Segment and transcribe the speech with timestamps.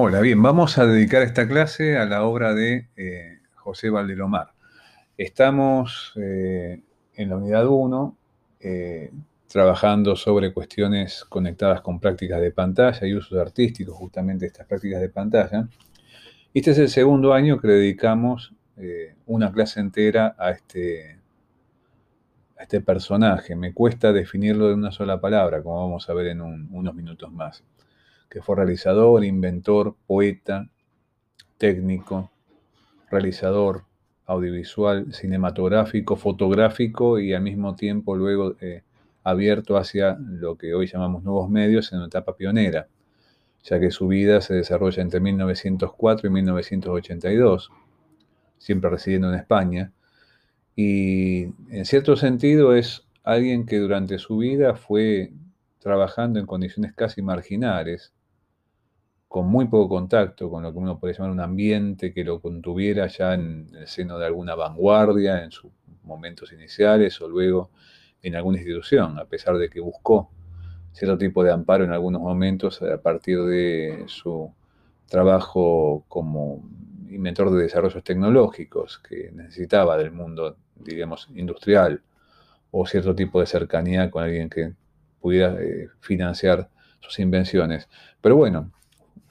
[0.00, 4.52] Hola, bien, vamos a dedicar esta clase a la obra de eh, José Valdelomar.
[5.16, 6.80] Estamos eh,
[7.14, 8.16] en la unidad 1
[8.60, 9.10] eh,
[9.48, 15.08] trabajando sobre cuestiones conectadas con prácticas de pantalla y usos artísticos, justamente estas prácticas de
[15.08, 15.68] pantalla.
[16.54, 18.54] Este es el segundo año que le dedicamos
[19.26, 21.18] una clase entera este,
[22.56, 23.56] a este personaje.
[23.56, 27.64] Me cuesta definirlo de una sola palabra, como vamos a ver en unos minutos más
[28.28, 30.68] que fue realizador, inventor, poeta,
[31.56, 32.30] técnico,
[33.10, 33.84] realizador
[34.26, 38.82] audiovisual, cinematográfico, fotográfico y al mismo tiempo luego eh,
[39.24, 42.88] abierto hacia lo que hoy llamamos nuevos medios en una etapa pionera,
[43.64, 47.70] ya que su vida se desarrolla entre 1904 y 1982,
[48.58, 49.92] siempre residiendo en España,
[50.76, 55.32] y en cierto sentido es alguien que durante su vida fue
[55.80, 58.12] trabajando en condiciones casi marginales,
[59.28, 63.06] con muy poco contacto con lo que uno puede llamar un ambiente que lo contuviera
[63.08, 65.70] ya en el seno de alguna vanguardia en sus
[66.02, 67.70] momentos iniciales o luego
[68.22, 70.30] en alguna institución, a pesar de que buscó
[70.92, 74.52] cierto tipo de amparo en algunos momentos a partir de su
[75.06, 76.68] trabajo como
[77.08, 82.02] inventor de desarrollos tecnológicos que necesitaba del mundo, diríamos, industrial
[82.70, 84.74] o cierto tipo de cercanía con alguien que
[85.20, 86.68] pudiera eh, financiar
[87.00, 87.88] sus invenciones.
[88.20, 88.72] Pero bueno,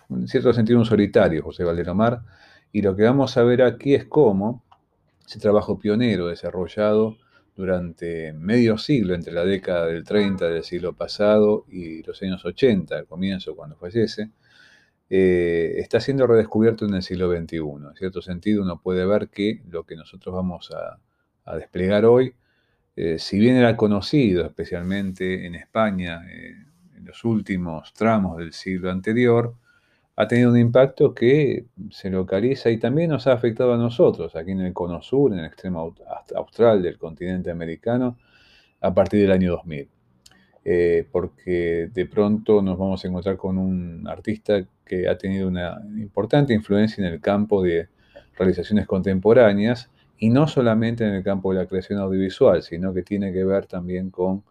[0.09, 2.21] en cierto sentido un solitario, José Valdelomar,
[2.71, 4.63] y lo que vamos a ver aquí es cómo
[5.25, 7.17] ese trabajo pionero desarrollado
[7.55, 12.95] durante medio siglo, entre la década del 30 del siglo pasado y los años 80,
[12.95, 14.29] al comienzo cuando fallece,
[15.09, 17.57] eh, está siendo redescubierto en el siglo XXI.
[17.57, 20.99] En cierto sentido, uno puede ver que lo que nosotros vamos a,
[21.57, 22.35] desplegar hoy,
[22.97, 26.57] eh, si bien era conocido especialmente en España eh,
[26.97, 29.55] en los últimos tramos del siglo anterior,
[30.19, 34.51] ha tenido un impacto que se localiza y también nos ha afectado a nosotros, aquí
[34.51, 35.93] en el cono sur, en el extremo
[36.35, 38.17] austral del continente americano,
[38.81, 39.89] a partir del año 2000.
[40.65, 45.79] Eh, porque de pronto nos vamos a encontrar con un artista que ha tenido una
[45.97, 47.87] importante influencia en el campo de
[48.37, 53.31] realizaciones contemporáneas y no solamente en el campo de la creación audiovisual, sino que tiene
[53.31, 54.43] que ver también con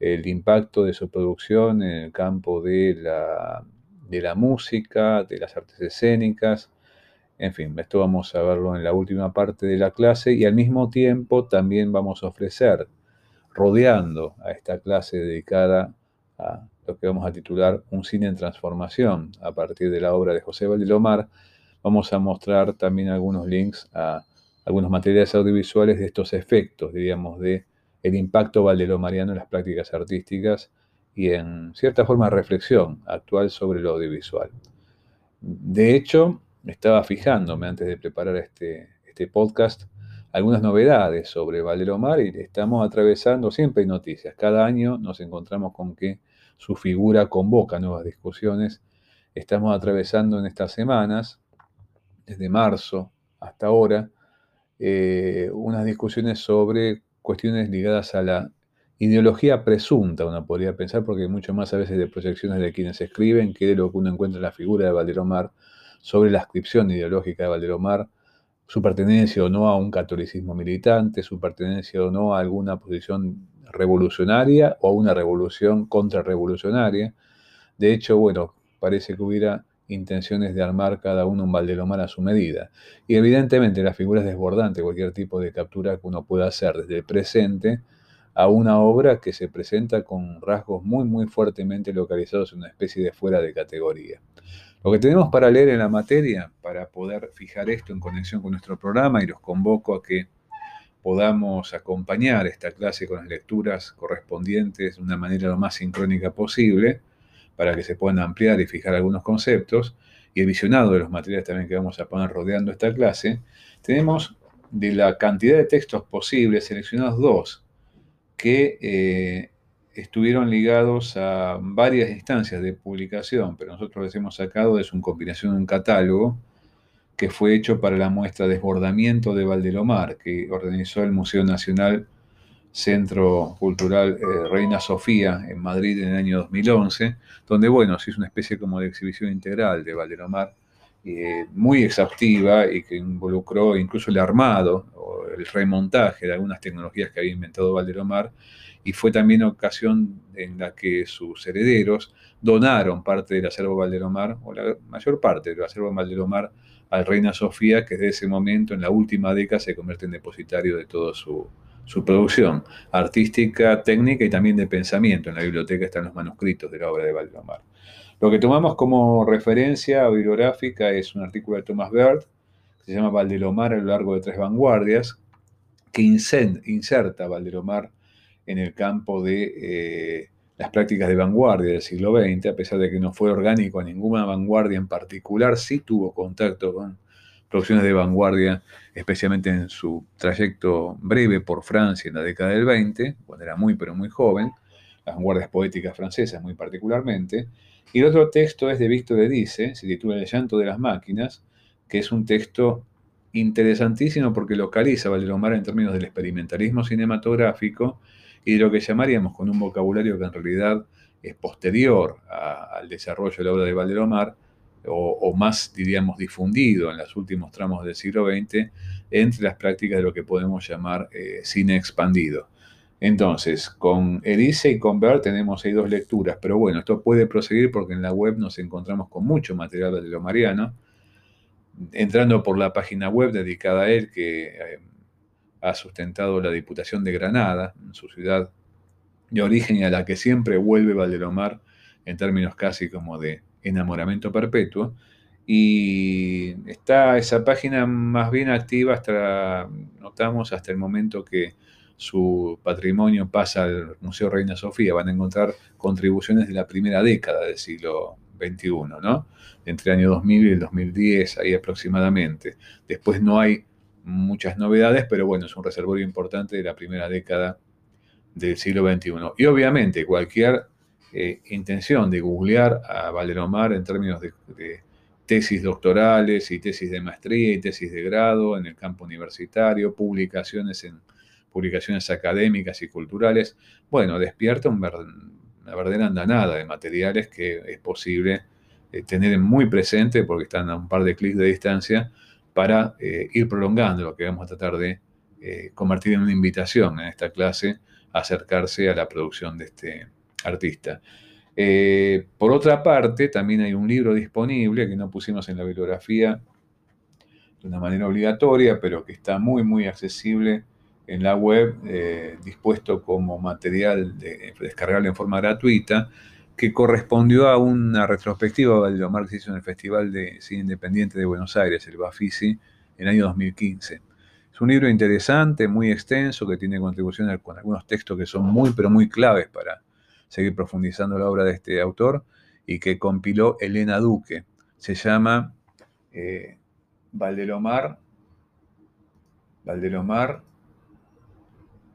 [0.00, 3.64] el impacto de su producción en el campo de la
[4.08, 6.70] de la música, de las artes escénicas,
[7.38, 10.54] en fin, esto vamos a verlo en la última parte de la clase y al
[10.54, 12.88] mismo tiempo también vamos a ofrecer,
[13.52, 15.94] rodeando a esta clase dedicada
[16.38, 20.32] a lo que vamos a titular Un cine en transformación, a partir de la obra
[20.32, 21.28] de José Valdelomar,
[21.82, 24.24] vamos a mostrar también algunos links a
[24.64, 27.66] algunos materiales audiovisuales de estos efectos, diríamos, de
[28.02, 30.70] el impacto valdelomariano en las prácticas artísticas
[31.14, 34.50] y en cierta forma reflexión actual sobre lo audiovisual.
[35.40, 39.84] De hecho, estaba fijándome antes de preparar este, este podcast
[40.34, 45.94] algunas novedades sobre Valdelomar y estamos atravesando, siempre hay noticias, cada año nos encontramos con
[45.94, 46.18] que
[46.56, 48.82] su figura convoca nuevas discusiones.
[49.32, 51.40] Estamos atravesando en estas semanas,
[52.26, 54.10] desde marzo hasta ahora,
[54.80, 58.50] eh, unas discusiones sobre cuestiones ligadas a la
[58.98, 63.52] ideología presunta, uno podría pensar, porque mucho más a veces de proyecciones de quienes escriben
[63.54, 65.50] que de lo que uno encuentra en la figura de Valderomar
[66.00, 68.08] sobre la ascripción ideológica de Valderomar,
[68.66, 73.48] su pertenencia o no a un catolicismo militante, su pertenencia o no a alguna posición
[73.72, 77.14] revolucionaria o a una revolución contrarrevolucionaria.
[77.76, 82.22] De hecho, bueno, parece que hubiera intenciones de armar cada uno un Valdelomar a su
[82.22, 82.70] medida.
[83.06, 86.98] Y evidentemente la figura es desbordante, cualquier tipo de captura que uno pueda hacer desde
[86.98, 87.82] el presente,
[88.34, 93.02] a una obra que se presenta con rasgos muy, muy fuertemente localizados en una especie
[93.04, 94.20] de fuera de categoría.
[94.82, 98.50] Lo que tenemos para leer en la materia, para poder fijar esto en conexión con
[98.50, 100.26] nuestro programa, y los convoco a que
[101.00, 107.00] podamos acompañar esta clase con las lecturas correspondientes de una manera lo más sincrónica posible,
[107.56, 109.94] para que se puedan ampliar y fijar algunos conceptos,
[110.34, 113.40] y el visionado de los materiales también que vamos a poner rodeando esta clase,
[113.80, 114.36] tenemos
[114.72, 117.63] de la cantidad de textos posibles seleccionados dos
[118.36, 119.50] que eh,
[119.94, 125.52] estuvieron ligados a varias instancias de publicación, pero nosotros les hemos sacado de su combinación
[125.52, 126.38] de un catálogo
[127.16, 132.08] que fue hecho para la muestra Desbordamiento de Valdelomar, que organizó el Museo Nacional
[132.72, 137.16] Centro Cultural eh, Reina Sofía en Madrid en el año 2011,
[137.46, 140.54] donde, bueno, se hizo una especie como de exhibición integral de Valdelomar
[141.04, 144.86] eh, muy exhaustiva y que involucró incluso el armado
[145.36, 148.30] el remontaje de algunas tecnologías que había inventado Valdelomar
[148.82, 154.52] y fue también ocasión en la que sus herederos donaron parte del acervo Valdelomar, o
[154.52, 156.52] la mayor parte del acervo Valdelomar,
[156.90, 160.76] al Reina Sofía, que desde ese momento, en la última década, se convierte en depositario
[160.76, 161.48] de toda su,
[162.04, 162.62] producción
[162.92, 165.30] artística, técnica y también de pensamiento.
[165.30, 167.62] En la biblioteca están los manuscritos de la obra de Valdelomar.
[168.24, 172.20] Lo que tomamos como referencia bibliográfica es un artículo de Thomas Baird,
[172.78, 175.18] que se llama Valdelomar a lo largo de tres vanguardias,
[175.92, 177.90] que inserta Valdelomar
[178.46, 182.90] en el campo de eh, las prácticas de vanguardia del siglo XX, a pesar de
[182.90, 186.96] que no fue orgánico a ninguna vanguardia en particular, sí tuvo contacto con
[187.50, 188.62] producciones de vanguardia,
[188.94, 193.74] especialmente en su trayecto breve por Francia en la década del 20, cuando era muy
[193.74, 194.50] pero muy joven,
[195.04, 197.48] las vanguardias poéticas francesas muy particularmente.
[197.92, 201.44] Y el otro texto es de Víctor Edice, se titula El llanto de las máquinas,
[201.88, 202.84] que es un texto
[203.32, 208.00] interesantísimo porque localiza a Valdelomar en términos del experimentalismo cinematográfico
[208.44, 210.86] y de lo que llamaríamos con un vocabulario que en realidad
[211.22, 214.36] es posterior al desarrollo de la obra de Valdelomar,
[214.86, 218.70] o, más, diríamos, difundido en los últimos tramos del siglo XX,
[219.10, 222.48] entre las prácticas de lo que podemos llamar eh, cine expandido.
[223.00, 227.70] Entonces, con Elise y con Bert tenemos ahí dos lecturas, pero bueno, esto puede proseguir
[227.70, 230.74] porque en la web nos encontramos con mucho material de lo mariano.
[231.92, 234.78] Entrando por la página web dedicada a él, que eh,
[235.60, 238.50] ha sustentado la Diputación de Granada, su ciudad
[239.30, 241.60] de origen y a la que siempre vuelve Valdelomar
[242.04, 244.94] en términos casi como de enamoramiento perpetuo.
[245.46, 249.68] Y está esa página más bien activa hasta,
[250.00, 251.54] notamos, hasta el momento que
[251.96, 254.94] su patrimonio pasa al Museo Reina Sofía.
[254.94, 258.70] Van a encontrar contribuciones de la primera década del siglo XXI,
[259.02, 259.26] ¿no?
[259.64, 262.56] Entre el año 2000 y el 2010, ahí aproximadamente.
[262.86, 263.64] Después no hay
[264.04, 267.58] muchas novedades, pero bueno, es un reservorio importante de la primera década
[268.34, 269.12] del siglo XXI.
[269.38, 270.66] Y obviamente cualquier
[271.12, 274.32] eh, intención de googlear a Valeromar en términos de,
[275.26, 280.84] tesis doctorales y tesis de maestría y tesis de grado en el campo universitario, publicaciones
[280.84, 281.00] en
[281.54, 283.56] publicaciones académicas y culturales,
[283.88, 284.90] bueno, despierta una
[285.64, 288.42] verdadera andanada de materiales que es posible
[288.90, 292.10] eh, tener muy presente porque están a un par de clics de distancia
[292.52, 294.98] para eh, ir prolongando lo que vamos a tratar de
[295.40, 297.78] eh, convertir en una invitación en esta clase
[298.12, 300.08] a acercarse a la producción de este
[300.42, 301.00] artista.
[302.36, 306.40] Por otra parte, también hay un libro disponible que no pusimos en la bibliografía
[307.60, 310.64] de una manera obligatoria, pero que está muy, muy accesible
[311.06, 311.76] en la web,
[312.42, 316.08] dispuesto como material de, descargable en forma gratuita,
[316.56, 321.18] que correspondió a una retrospectiva de lo Marx hizo en el Festival de Cine Independiente
[321.18, 322.58] de Buenos Aires, el Bafisi, en
[322.96, 324.00] el año 2015.
[324.52, 328.72] Es un libro interesante, muy extenso, que tiene contribuciones con algunos textos que son muy,
[328.72, 329.82] pero muy claves para
[330.28, 332.24] seguir profundizando la obra de este autor
[332.64, 334.44] y que compiló Elena Duque.
[334.76, 335.52] Se llama
[336.12, 336.56] eh,
[337.10, 337.98] Valdelomar,
[339.64, 340.42] Valdelomar,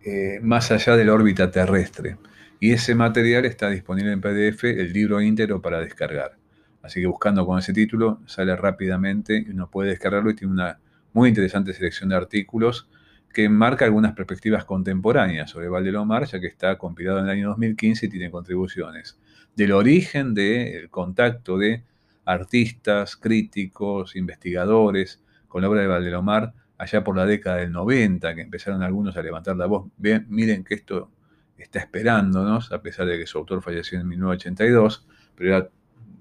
[0.10, 2.18] eh, más allá de la órbita terrestre
[2.60, 6.36] y ese material está disponible en PDF, el libro íntegro para descargar.
[6.82, 10.80] Así que buscando con ese título sale rápidamente y uno puede descargarlo y tiene una
[11.14, 12.90] muy interesante selección de artículos
[13.32, 18.08] que marca algunas perspectivas contemporáneas sobre Valdelomar, ya que está compilado en el año 2015
[18.08, 19.20] y tiene contribuciones
[19.56, 21.84] del origen del contacto de
[22.26, 28.42] artistas, críticos, investigadores con la obra de Valdelomar allá por la década del 90, que
[28.42, 29.92] empezaron algunos a levantar la voz.
[29.98, 31.12] Bien, miren que esto
[31.58, 35.06] está esperándonos, a pesar de que su autor falleció en 1982,
[35.36, 35.70] pero era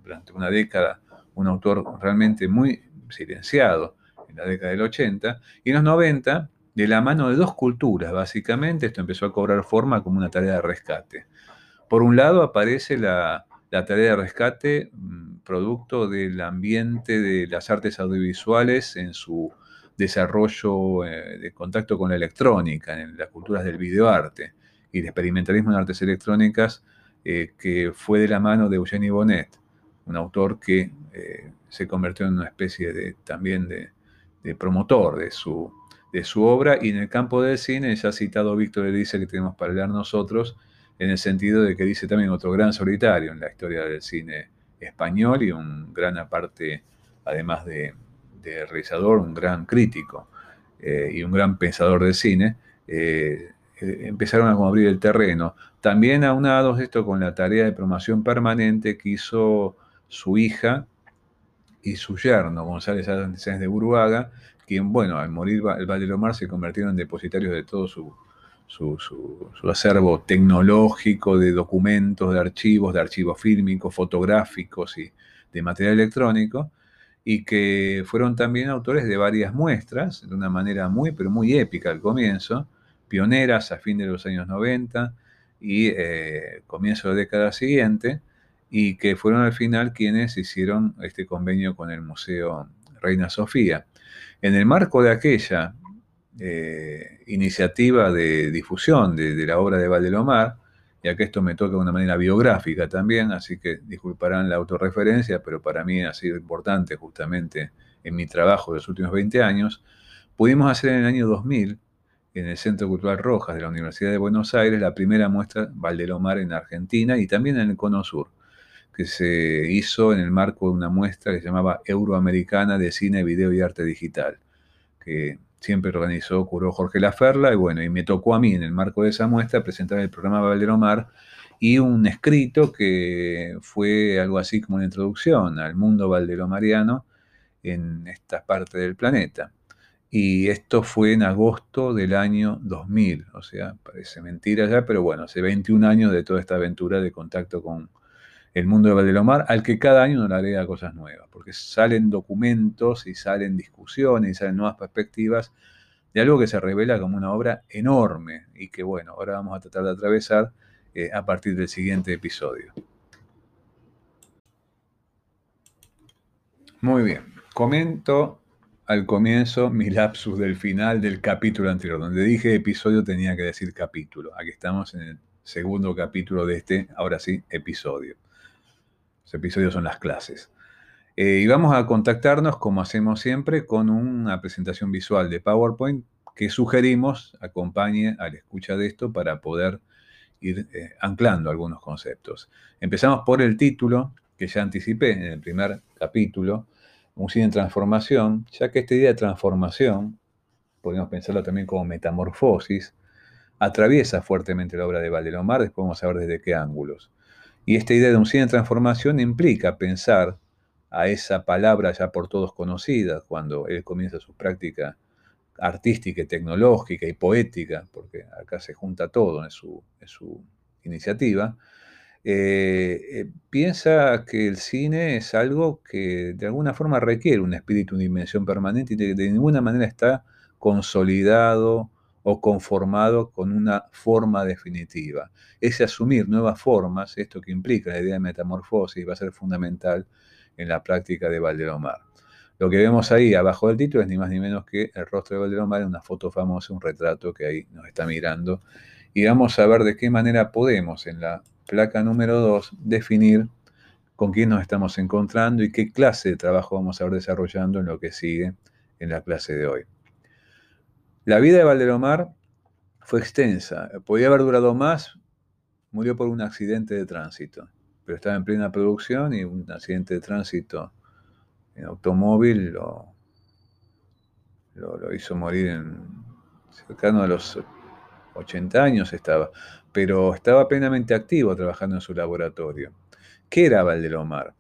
[0.02, 1.00] durante una década
[1.34, 3.96] un autor realmente muy silenciado
[4.28, 8.12] en la década del 80, y en los 90, de la mano de dos culturas,
[8.12, 11.26] básicamente, esto empezó a cobrar forma como una tarea de rescate.
[11.88, 18.00] Por un lado aparece la, tarea de rescate mm, producto del ambiente de las artes
[18.00, 19.52] audiovisuales en su
[19.99, 24.55] desarrollo eh, de contacto con la electrónica, en las culturas del videoarte
[24.93, 26.85] y de experimentalismo en artes electrónicas,
[27.25, 29.59] eh, que fue de la mano de Eugenie Bonnet,
[30.07, 33.90] un autor que eh, se convirtió en una especie de, también de,
[34.55, 35.71] promotor de su,
[36.11, 36.78] de su obra.
[36.81, 40.57] Y en el campo del cine, ya citado Víctor dice que tenemos para leer nosotros,
[40.99, 44.49] en el sentido de que dice también otro gran solitario en la historia del cine
[44.81, 46.83] español y un gran aparte,
[47.25, 47.93] además de,
[48.67, 50.28] realizador, un gran crítico
[50.81, 52.57] eh, y un gran pensador del cine.
[52.87, 55.55] Eh, empezaron a abrir el terreno.
[55.81, 59.76] También aunados esto con la tarea de promoción permanente que hizo
[60.09, 60.87] su hija
[61.83, 64.31] y su yerno, González Sáenz de Buruaga,
[64.67, 68.12] quien, bueno, al morir el Valdelomar se convirtieron en depositarios de todo su,
[68.69, 68.99] su,
[69.64, 75.11] acervo tecnológico de documentos, de archivos, de archivos fílmicos, fotográficos y
[75.52, 76.71] de material electrónico,
[77.30, 81.90] y que fueron también autores de varias muestras, de una manera muy, pero muy épica
[81.90, 82.66] al comienzo,
[83.06, 85.12] pioneras a fin de los años 90
[85.61, 88.23] y eh, comienzo de la década siguiente,
[88.70, 92.70] y que fueron al final quienes hicieron este convenio con el Museo
[93.02, 93.85] Reina Sofía.
[94.40, 95.75] En el marco de aquella
[96.40, 100.56] eh, iniciativa de difusión de, la obra de Valdelomar,
[101.02, 105.43] ya que esto me toca de una manera biográfica también, así que disculparán la autorreferencia,
[105.43, 109.83] pero para mí ha sido importante justamente en mi trabajo de los últimos 20 años,
[110.37, 111.78] pudimos hacer en el año 2000,
[112.35, 116.38] en el Centro Cultural Rojas de la Universidad de Buenos Aires, la primera muestra Valdelomar
[116.38, 118.28] en Argentina y también en el Cono Sur,
[118.95, 123.25] que se hizo en el marco de una muestra que se llamaba Euroamericana de Cine,
[123.25, 124.38] Video y Arte Digital,
[125.00, 128.72] que siempre organizó, curó Jorge Laferla, y bueno, y me tocó a mí en el
[128.72, 131.08] marco de esa muestra presentar el programa Valderomar
[131.60, 137.04] y un escrito que fue algo así como una introducción al mundo valderomariano
[137.62, 139.52] en esta parte del planeta.
[140.10, 145.24] Y esto fue en agosto del año 2000, o sea, parece mentira ya, pero bueno,
[145.24, 147.90] hace 21 años de toda esta aventura de contacto con
[148.58, 153.06] el mundo de Valdelomar, al que cada año nos agrega cosas nuevas, porque salen documentos
[153.06, 155.52] y salen discusiones y salen nuevas perspectivas
[156.12, 159.60] de algo que se revela como una obra enorme y que bueno, ahora vamos a
[159.60, 160.52] tratar de atravesar
[160.94, 162.72] eh, a partir del siguiente episodio.
[166.80, 167.22] Muy bien,
[167.54, 168.40] comento
[168.86, 173.72] al comienzo mi lapsus del final del capítulo anterior, donde dije episodio tenía que decir
[173.74, 174.32] capítulo.
[174.36, 178.16] Aquí estamos en el segundo capítulo de este, ahora sí, episodio.
[179.35, 180.50] Episodios son las clases.
[181.16, 186.04] Eh, y vamos a contactarnos, como hacemos siempre, con una presentación visual de PowerPoint
[186.37, 189.80] que sugerimos acompañe a la escucha de esto para poder
[190.40, 192.49] ir eh, anclando algunos conceptos.
[192.80, 196.68] Empezamos por el título, que ya anticipé en el primer capítulo,
[197.16, 200.20] un cine en transformación, ya que esta idea de transformación,
[200.80, 202.94] podemos pensarlo también como metamorfosis,
[203.58, 207.11] atraviesa fuertemente la obra de Valdelomar, después vamos a ver desde qué ángulos.
[207.68, 210.38] Y esta idea de un cine de transformación implica pensar
[210.88, 214.96] a esa palabra ya por todos conocida, cuando él comienza su práctica
[215.58, 219.84] artística y tecnológica y poética, porque acá se junta todo en su,
[220.82, 221.58] iniciativa,
[222.25, 227.96] eh, eh, piensa que el cine es algo que de alguna forma requiere un espíritu,
[227.96, 230.25] una dimensión permanente y de, de ninguna manera está
[230.58, 231.90] consolidado
[232.30, 235.30] o conformado con una forma definitiva.
[235.62, 240.06] Ese asumir nuevas formas, esto que implica la idea de metamorfosis, va a ser fundamental
[240.58, 242.02] en la práctica de Valdelomar.
[242.58, 245.37] Lo que vemos ahí abajo del título es ni más ni menos que el rostro
[245.37, 248.61] de Valdelomar, una foto famosa, un retrato que ahí nos está mirando.
[249.14, 253.49] Y vamos a ver de qué manera podemos en la placa número 2 definir
[254.16, 257.87] con quién nos estamos encontrando y qué clase de trabajo vamos a ver desarrollando en
[257.87, 258.52] lo que sigue
[258.99, 259.85] en la clase de hoy.
[261.28, 262.30] La vida de Valdelomar
[263.00, 265.18] fue extensa, podía haber durado más,
[265.90, 267.68] murió por un accidente de tránsito,
[268.06, 270.90] pero estaba en plena producción y un accidente de tránsito
[271.75, 273.12] en automóvil lo,
[274.75, 276.00] lo, hizo morir en
[276.70, 277.58] cercano a los
[278.32, 279.50] 80 años estaba,
[279.92, 282.94] pero estaba plenamente activo trabajando en su laboratorio.
[283.50, 284.54] ¿Qué era Valdelomar?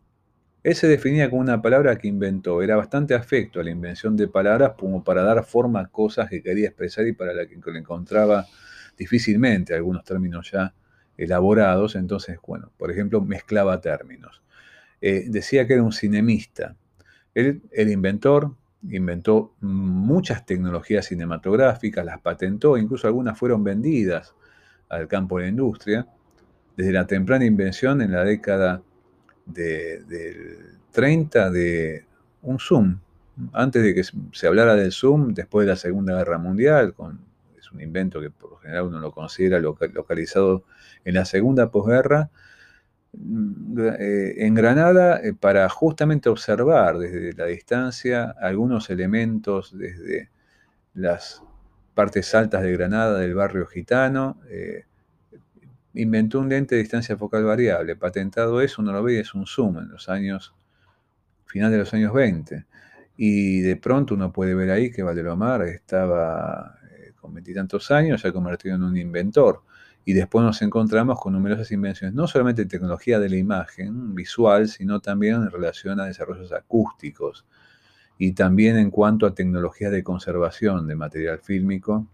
[0.68, 4.28] Él se definía como una palabra que inventó, era bastante afecto a la invención de
[4.28, 7.78] palabras como para dar forma a cosas que quería expresar y para la que le
[7.78, 8.44] encontraba
[8.94, 10.74] difícilmente algunos términos ya
[11.16, 14.42] elaborados, entonces, bueno, por ejemplo, mezclaba términos.
[15.00, 16.76] Eh, decía que era un cinemista.
[17.34, 18.54] Él, el inventor,
[18.90, 24.34] inventó muchas tecnologías cinematográficas, las patentó, incluso algunas fueron vendidas
[24.90, 26.06] al campo de la industria,
[26.76, 28.82] desde la temprana invención en la década
[29.48, 32.04] del 30 de
[32.42, 32.98] un Zoom.
[33.52, 37.20] Antes de que se hablara del Zoom, después de la Segunda Guerra Mundial, con,
[37.58, 40.64] es un invento que por lo general uno lo considera localizado
[41.04, 42.30] en la segunda posguerra,
[43.12, 50.30] mm, eh, en Granada eh, para justamente observar desde la distancia algunos elementos desde
[50.94, 51.42] las
[51.94, 54.84] partes altas de Granada del barrio gitano, eh,
[55.98, 57.96] inventó un lente de distancia focal variable.
[57.96, 60.54] Patentado eso, uno lo ve, es un zoom en los años,
[61.46, 62.66] final de los años 20.
[63.16, 68.28] Y de pronto uno puede ver ahí que Valdelomar estaba eh, con veintitantos años, se
[68.28, 69.62] ha convertido en un inventor.
[70.04, 74.68] y después nos encontramos con numerosas invenciones, no solamente en tecnología de la imagen visual,
[74.68, 77.44] sino también en relación a desarrollos acústicos
[78.16, 82.06] y también en cuanto a tecnologías de conservación de material fílmico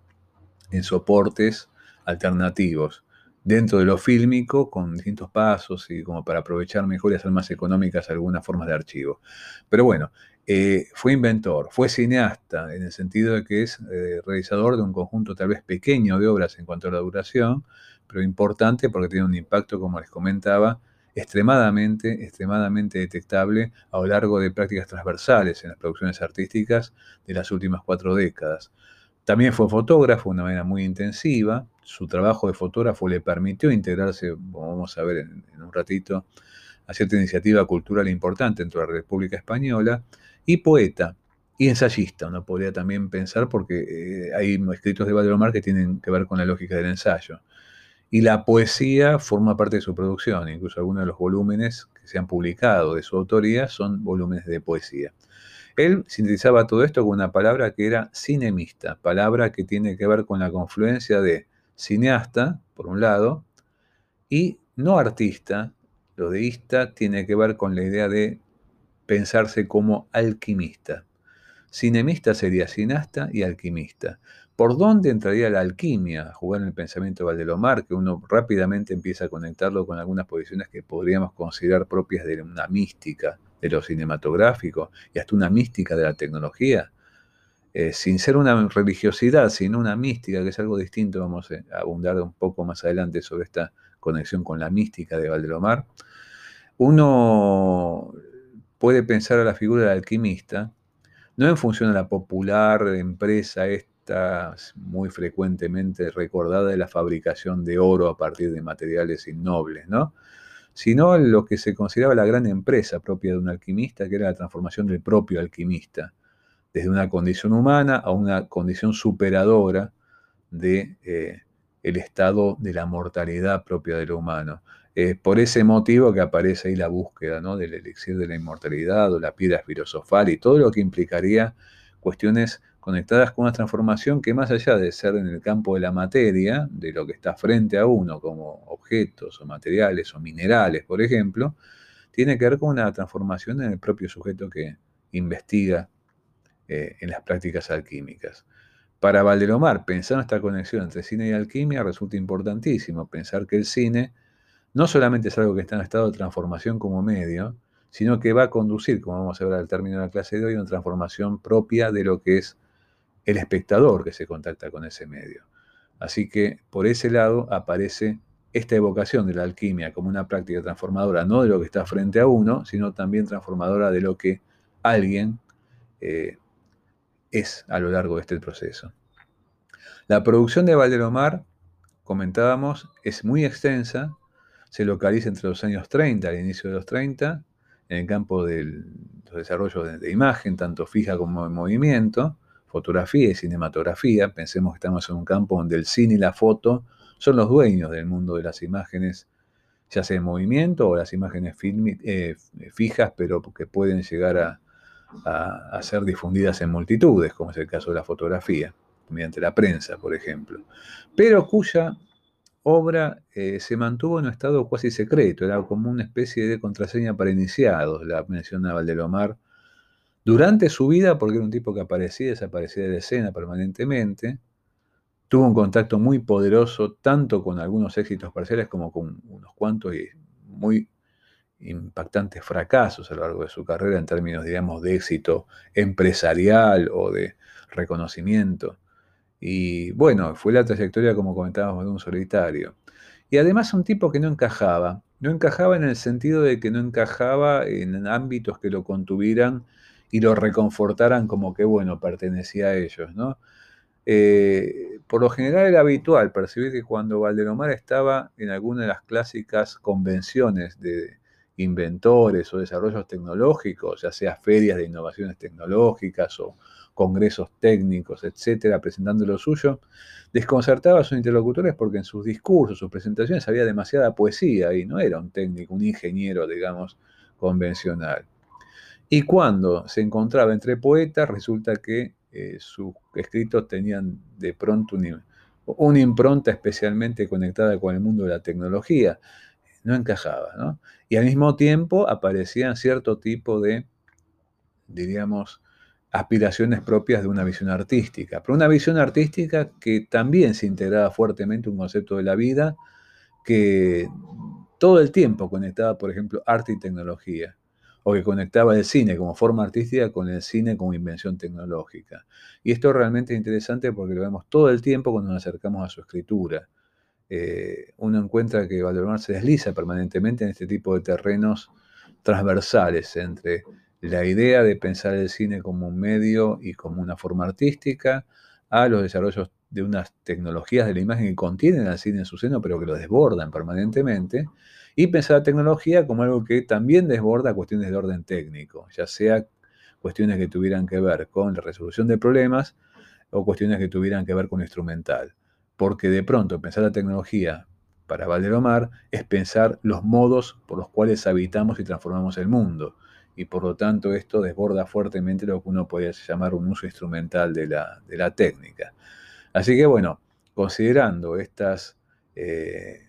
[0.73, 1.69] en soportes
[2.05, 3.04] alternativos
[3.45, 7.51] dentro de lo fílmico con distintos pasos y como para aprovechar mejor y hacer más
[7.51, 9.21] económicas algunas formas de archivo.
[9.69, 10.11] Pero bueno,
[10.47, 14.93] eh, fue inventor, fue cineasta, en el sentido de que es eh, realizador de un
[14.93, 17.65] conjunto tal vez pequeño de obras en cuanto a la duración,
[18.07, 20.81] pero importante porque tiene un impacto, como les comentaba,
[21.15, 26.93] extremadamente, extremadamente detectable a lo largo de prácticas transversales en las producciones artísticas
[27.27, 28.73] de las últimas cuatro décadas.
[29.25, 31.67] También fue fotógrafo de una manera muy intensiva.
[31.83, 36.27] Su trabajo de fotógrafo le permitió integrarse, como vamos a ver en, un ratito,
[36.87, 40.03] a cierta iniciativa cultural importante dentro de la República Española.
[40.45, 41.17] Y poeta
[41.57, 46.11] y ensayista, uno podría también pensar, porque eh, hay escritos de Valdemar que tienen que
[46.11, 47.41] ver con la lógica del ensayo.
[48.11, 52.19] Y la poesía forma parte de su producción, incluso algunos de los volúmenes que se
[52.19, 55.15] han publicado de su autoría son volúmenes de poesía.
[55.77, 60.25] Él sintetizaba todo esto con una palabra que era cinemista, palabra que tiene que ver
[60.25, 63.45] con la confluencia de cineasta, por un lado,
[64.29, 65.73] y no artista,
[66.17, 68.41] lo deísta tiene que ver con la idea de
[69.07, 71.05] pensarse como alquimista.
[71.73, 74.21] Cinemista sería cineasta y alquimista.
[74.55, 77.85] ¿Por dónde entraría la alquimia a jugar en el pensamiento de Valdelomar?
[77.85, 82.69] Que uno rápidamente empieza a conectarlo con algunas posiciones que podríamos considerar propias de una
[82.69, 86.91] mística de lo cinematográfico y hasta una mística de la tecnología.
[87.73, 92.21] Eh, sin ser una religiosidad, sino una mística, que es algo distinto, vamos a abundar
[92.21, 95.85] un poco más adelante sobre esta conexión con la mística de Valdelomar.
[96.77, 98.13] Uno
[98.79, 100.73] puede pensar a la figura del alquimista,
[101.37, 107.79] no en función de la popular empresa esta, muy frecuentemente recordada de la fabricación de
[107.79, 110.15] oro a partir de materiales innobles, ¿no?
[110.75, 114.35] Sino lo que se consideraba la gran empresa propia de un alquimista, que era la
[114.35, 116.13] transformación del propio alquimista,
[116.73, 119.93] desde una condición humana a una condición superadora
[120.51, 121.43] de eh,
[121.83, 124.63] el estado de la mortalidad propia de lo humano.
[124.95, 127.57] Es por ese motivo que aparece ahí la búsqueda ¿no?
[127.57, 131.55] del elixir de la inmortalidad o la piedra filosofal y todo lo que implicaría
[132.01, 135.91] cuestiones conectadas con una transformación que más allá de ser en el campo de la
[135.91, 141.01] materia, de lo que está frente a uno como objetos o materiales o minerales, por
[141.01, 141.57] ejemplo,
[142.11, 144.77] tiene que ver con una transformación en el propio sujeto que
[145.13, 145.89] investiga
[146.69, 148.45] eh, en las prácticas alquímicas.
[149.01, 153.65] Para Valdelomar, pensar en esta conexión entre cine y alquimia resulta importantísimo, pensar que el
[153.65, 154.13] cine
[154.75, 157.57] no solamente es algo que está en estado de transformación como medio,
[157.89, 160.45] sino que va a conducir, como vamos a ver al término de la clase de
[160.45, 162.59] hoy, una transformación propia de lo que es
[163.25, 165.45] el espectador que se contacta con ese medio.
[165.99, 168.19] Así que por ese lado aparece
[168.53, 172.21] esta evocación de la alquimia como una práctica transformadora, no de lo que está frente
[172.21, 174.43] a uno, sino también transformadora de lo que
[174.83, 175.41] alguien
[176.01, 176.39] eh,
[177.31, 178.93] es a lo largo de este proceso.
[180.07, 181.45] La producción de Valdelomar,
[182.05, 184.13] comentábamos, es muy extensa,
[184.71, 187.43] se localiza entre los años 30, al inicio de los 30,
[187.89, 192.39] en el campo de los desarrollos de imagen, tanto fija como en movimiento,
[192.75, 194.35] fotografía y cinematografía.
[194.35, 196.85] Pensemos que estamos en un campo donde el cine y la foto
[197.19, 199.29] son los dueños del mundo de las imágenes,
[199.91, 202.35] ya sea en movimiento o las imágenes eh,
[202.73, 207.95] fijas, pero que pueden llegar a, ser difundidas en multitudes, como es el caso de
[207.95, 208.75] la fotografía,
[209.09, 210.59] mediante la prensa, por ejemplo.
[211.15, 211.97] Pero cuya
[212.65, 217.17] obra eh, se mantuvo en un estado cuasi secreto, era como una especie de contraseña
[217.17, 219.37] para iniciados, la mencionaba Valdelomar
[220.25, 224.39] durante su vida, porque era un tipo que aparecía y desaparecía de la escena permanentemente,
[225.29, 230.09] tuvo un contacto muy poderoso tanto con algunos éxitos parciales como con unos cuantos y
[230.47, 230.89] muy
[231.61, 237.11] impactantes fracasos a lo largo de su carrera en términos, digamos, de éxito empresarial o
[237.11, 237.37] de
[237.71, 238.79] reconocimiento.
[239.41, 242.77] Y bueno, fue la trayectoria, como comentábamos, de un solitario.
[243.31, 245.03] Y además un tipo que no encajaba.
[245.21, 249.65] No encajaba en el sentido de que no encajaba en ámbitos que lo contuvieran
[250.11, 253.39] y lo reconfortaran como que, bueno, pertenecía a ellos, ¿no?
[254.07, 259.03] Eh, por lo general era habitual percibir que cuando Valdelomar estaba en alguna de las
[259.03, 261.19] clásicas convenciones de
[261.57, 266.57] inventores o desarrollos tecnológicos, ya sea ferias de innovaciones tecnológicas o
[266.95, 269.81] congresos técnicos, etcétera, presentando lo suyo,
[270.33, 274.99] desconcertaba a sus interlocutores porque en sus discursos, sus presentaciones había demasiada poesía y no
[275.01, 276.99] era un técnico, un ingeniero, digamos,
[277.39, 278.27] convencional.
[279.09, 284.97] Y cuando se encontraba entre poetas, resulta que eh, sus escritos tenían de pronto
[285.67, 289.21] una impronta especialmente conectada con el mundo de la tecnología.
[289.85, 290.81] No encajaba, ¿no?
[291.09, 293.87] Y al mismo tiempo aparecían cierto tipo de,
[294.89, 295.63] diríamos,
[296.11, 301.69] aspiraciones propias de una visión artística, pero una visión artística que también se integraba fuertemente
[301.69, 302.77] un concepto de la vida
[303.45, 304.09] que
[304.79, 307.57] todo el tiempo conectaba, por ejemplo, arte y tecnología
[308.05, 312.27] o que conectaba el cine como forma artística con el cine como invención tecnológica.
[312.63, 315.89] Y esto es realmente interesante porque lo vemos todo el tiempo cuando nos acercamos a
[315.89, 316.69] su escritura.
[317.29, 321.71] Eh, uno encuentra que Valdemar se desliza permanentemente en este tipo de terrenos
[322.23, 323.65] transversales entre
[324.01, 328.27] la idea de pensar el cine como un medio y como una forma artística,
[328.69, 332.37] a los desarrollos de unas tecnologías de la imagen que contienen al cine en su
[332.37, 334.49] seno, pero que lo desbordan permanentemente,
[334.97, 339.47] y pensar la tecnología como algo que también desborda cuestiones de orden técnico, ya sea
[340.01, 342.77] cuestiones que tuvieran que ver con la resolución de problemas
[343.31, 345.35] o cuestiones que tuvieran que ver con lo instrumental.
[345.77, 347.67] Porque de pronto pensar la tecnología
[348.07, 352.97] para Valderomar es pensar los modos por los cuales habitamos y transformamos el mundo.
[353.35, 357.53] Y por lo tanto esto desborda fuertemente lo que uno podría llamar un uso instrumental
[357.53, 358.93] de la, de la técnica.
[359.53, 360.21] Así que bueno,
[360.55, 361.97] considerando estas
[362.37, 363.09] eh,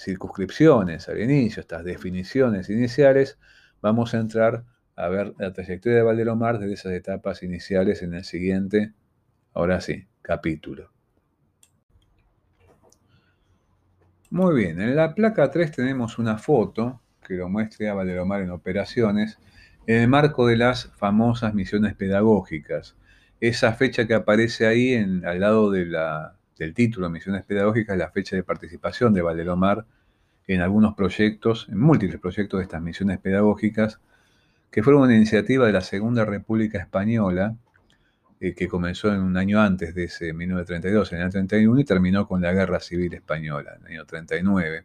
[0.00, 3.38] circunscripciones al inicio, estas definiciones iniciales,
[3.82, 4.64] vamos a entrar
[4.96, 8.94] a ver la trayectoria de Valdelomar desde esas etapas iniciales en el siguiente,
[9.52, 10.90] ahora sí, capítulo.
[14.30, 18.50] Muy bien, en la placa 3 tenemos una foto que lo muestra a Valdelomar en
[18.50, 19.38] operaciones
[19.86, 22.96] en el marco de las famosas misiones pedagógicas.
[23.40, 28.10] Esa fecha que aparece ahí en, al lado de la, del título Misiones Pedagógicas, la
[28.10, 29.86] fecha de participación de Valdelomar
[30.46, 33.98] en algunos proyectos, en múltiples proyectos de estas misiones pedagógicas,
[34.70, 37.56] que fueron una iniciativa de la Segunda República Española,
[38.40, 41.84] eh, que comenzó en un año antes de ese 1932, en el año 31, y
[41.84, 44.84] terminó con la Guerra Civil Española, en el año 39,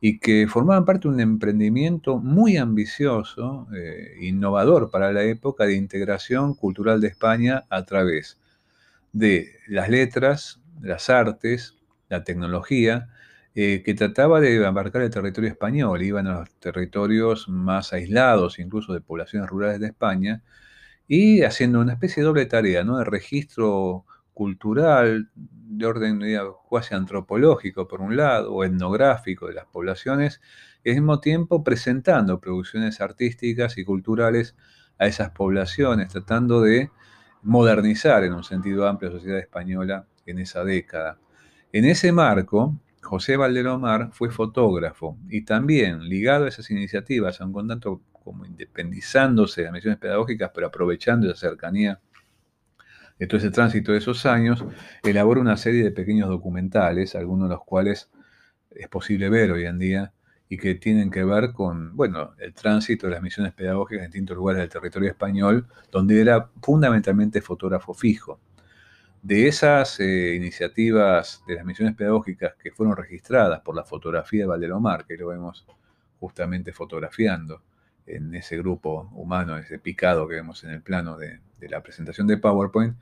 [0.00, 5.76] y que formaban parte de un emprendimiento muy ambicioso, eh, innovador para la época de
[5.76, 8.40] integración cultural de España a través
[9.12, 11.76] de las letras, las artes,
[12.08, 13.08] la tecnología,
[13.54, 18.92] eh, que trataba de abarcar el territorio español, iban a los territorios más aislados, incluso
[18.92, 20.42] de poblaciones rurales de España,
[21.08, 22.98] y haciendo una especie de doble tarea, ¿no?
[22.98, 26.20] De registro cultural, de orden
[26.68, 30.40] cuasi antropológico por un lado, o etnográfico de las poblaciones,
[30.84, 34.54] y al mismo tiempo presentando producciones artísticas y culturales
[34.98, 36.90] a esas poblaciones, tratando de
[37.42, 41.18] modernizar en un sentido amplio la sociedad española en esa década.
[41.72, 47.68] En ese marco, José Valdelomar fue fotógrafo y también ligado a esas iniciativas, aun con
[47.68, 52.00] tanto como independizándose de las misiones pedagógicas, pero aprovechando esa cercanía
[53.18, 54.64] de todo ese tránsito de esos años,
[55.02, 58.10] elaboró una serie de pequeños documentales, algunos de los cuales
[58.70, 60.12] es posible ver hoy en día
[60.48, 64.36] y que tienen que ver con, bueno, el tránsito de las misiones pedagógicas en distintos
[64.36, 68.40] lugares del territorio español, donde era fundamentalmente fotógrafo fijo.
[69.22, 74.46] De esas eh, iniciativas de las misiones pedagógicas que fueron registradas por la fotografía de
[74.46, 75.66] Valdelomar, que lo vemos
[76.20, 77.62] justamente fotografiando
[78.06, 82.38] en ese grupo humano, ese picado que vemos en el plano de, la presentación de
[82.38, 82.96] PowerPoint,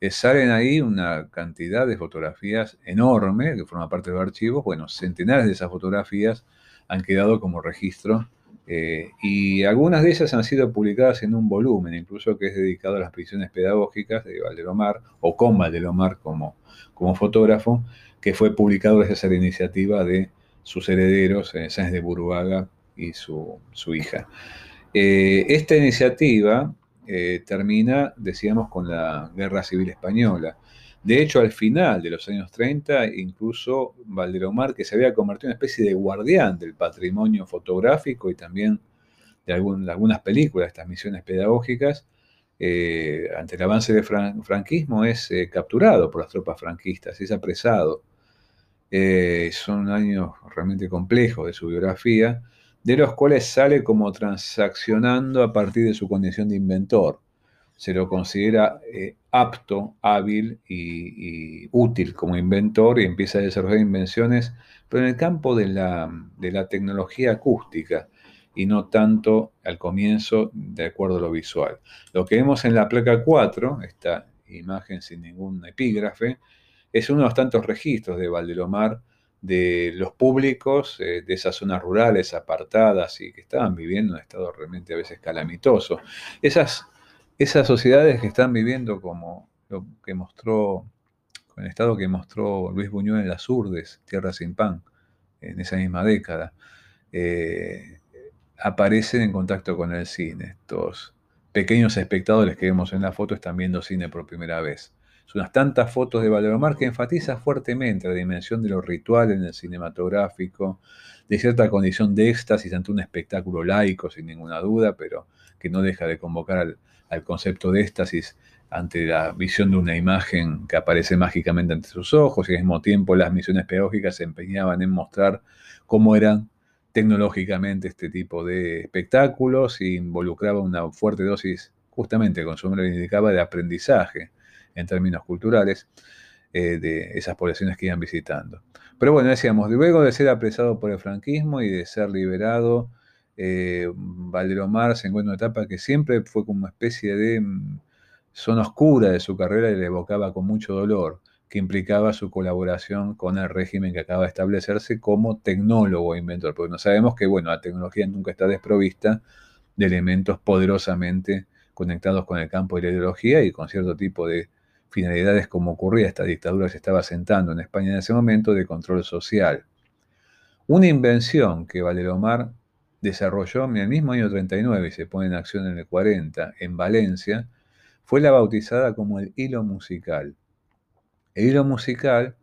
[0.00, 4.64] eh, salen ahí una cantidad de fotografías enorme que forman parte de los archivos.
[4.64, 6.44] Bueno, centenares de esas fotografías
[6.88, 8.28] han quedado como registro
[8.66, 12.96] eh, y algunas de ellas han sido publicadas en un volumen, incluso que es dedicado
[12.96, 16.56] a las prisiones pedagógicas de Valdelomar, o con Valdelomar como,
[16.94, 17.84] como fotógrafo,
[18.20, 20.30] que fue publicado gracias a la iniciativa de
[20.62, 23.60] sus herederos, eh, de Buruaga y su,
[23.94, 24.28] hija.
[24.94, 26.74] Eh, esta iniciativa
[27.44, 30.56] termina, decíamos, con la Guerra Civil Española.
[31.04, 35.50] De hecho, al final de los años 30, incluso Valdelomar, que se había convertido en
[35.50, 38.80] una especie de guardián del patrimonio fotográfico y también
[39.44, 42.06] de, algunas películas, estas misiones pedagógicas,
[42.58, 48.02] eh, ante el avance del franquismo es eh, capturado por las tropas franquistas, es apresado.
[48.90, 52.42] Eh, son años realmente complejos de su biografía,
[52.82, 57.20] de los cuales sale como transaccionando a partir de su condición de inventor
[57.76, 58.80] se lo considera
[59.36, 64.54] apto, hábil y, útil como inventor y empieza a desarrollar invenciones,
[64.88, 68.08] pero en el campo de la, tecnología acústica
[68.54, 71.80] y no tanto al comienzo de acuerdo a lo visual.
[72.12, 76.38] Lo que vemos en la placa 4, esta imagen sin ningún epígrafe,
[76.92, 79.00] es uno de los tantos registros de Valdelomar
[79.40, 84.22] de los públicos eh, de esas zonas rurales apartadas y que estaban viviendo en un
[84.22, 85.98] estado realmente a veces calamitoso.
[86.40, 86.86] Esas
[87.38, 90.86] esas sociedades que están viviendo como lo que mostró
[91.48, 94.82] con el estado que mostró Luis Buñuel en Las Urdes, Tierra sin Pan,
[95.40, 96.52] en esa misma década,
[97.12, 98.00] eh,
[98.58, 100.56] aparecen en contacto con el cine.
[100.60, 101.14] Estos
[101.52, 104.92] pequeños espectadores que vemos en la foto están viendo cine por primera vez.
[105.26, 109.44] Son unas tantas fotos de Valderomar que enfatiza fuertemente la dimensión de lo ritual en
[109.44, 110.80] el cinematográfico,
[111.28, 115.82] de cierta condición de éxtasis ante un espectáculo laico, sin ninguna duda, pero que no
[115.82, 116.78] deja de convocar al,
[117.14, 118.36] al concepto de éxtasis
[118.70, 122.82] ante la visión de una imagen que aparece mágicamente ante sus ojos y al mismo
[122.82, 125.42] tiempo las misiones pedagógicas se empeñaban en mostrar
[125.86, 126.50] cómo eran
[126.92, 133.32] tecnológicamente este tipo de espectáculos e involucraba una fuerte dosis, justamente con su nombre indicaba,
[133.32, 134.30] de aprendizaje
[134.74, 135.88] en términos culturales
[136.52, 138.62] eh, de esas poblaciones que iban visitando.
[138.98, 142.90] Pero bueno, decíamos, luego de ser apresado por el franquismo y de ser liberado,
[143.36, 147.80] eh, Valderomar se encuentra en una etapa que siempre fue como una especie de mm,
[148.32, 153.14] zona oscura de su carrera y le evocaba con mucho dolor, que implicaba su colaboración
[153.14, 157.26] con el régimen que acaba de establecerse como tecnólogo e inventor, porque no sabemos que,
[157.26, 159.22] bueno, la tecnología nunca está desprovista
[159.76, 164.48] de elementos poderosamente conectados con el campo de la ideología y con cierto tipo de
[164.90, 169.02] finalidades como ocurría esta dictadura se estaba sentando en España en ese momento de control
[169.02, 169.64] social.
[170.68, 172.52] Una invención que Valeromar
[173.04, 176.76] desarrolló en el mismo año 39 y se pone en acción en el 40 en
[176.78, 177.46] Valencia,
[178.02, 180.34] fue la bautizada como el hilo musical.
[181.34, 182.34] El hilo musical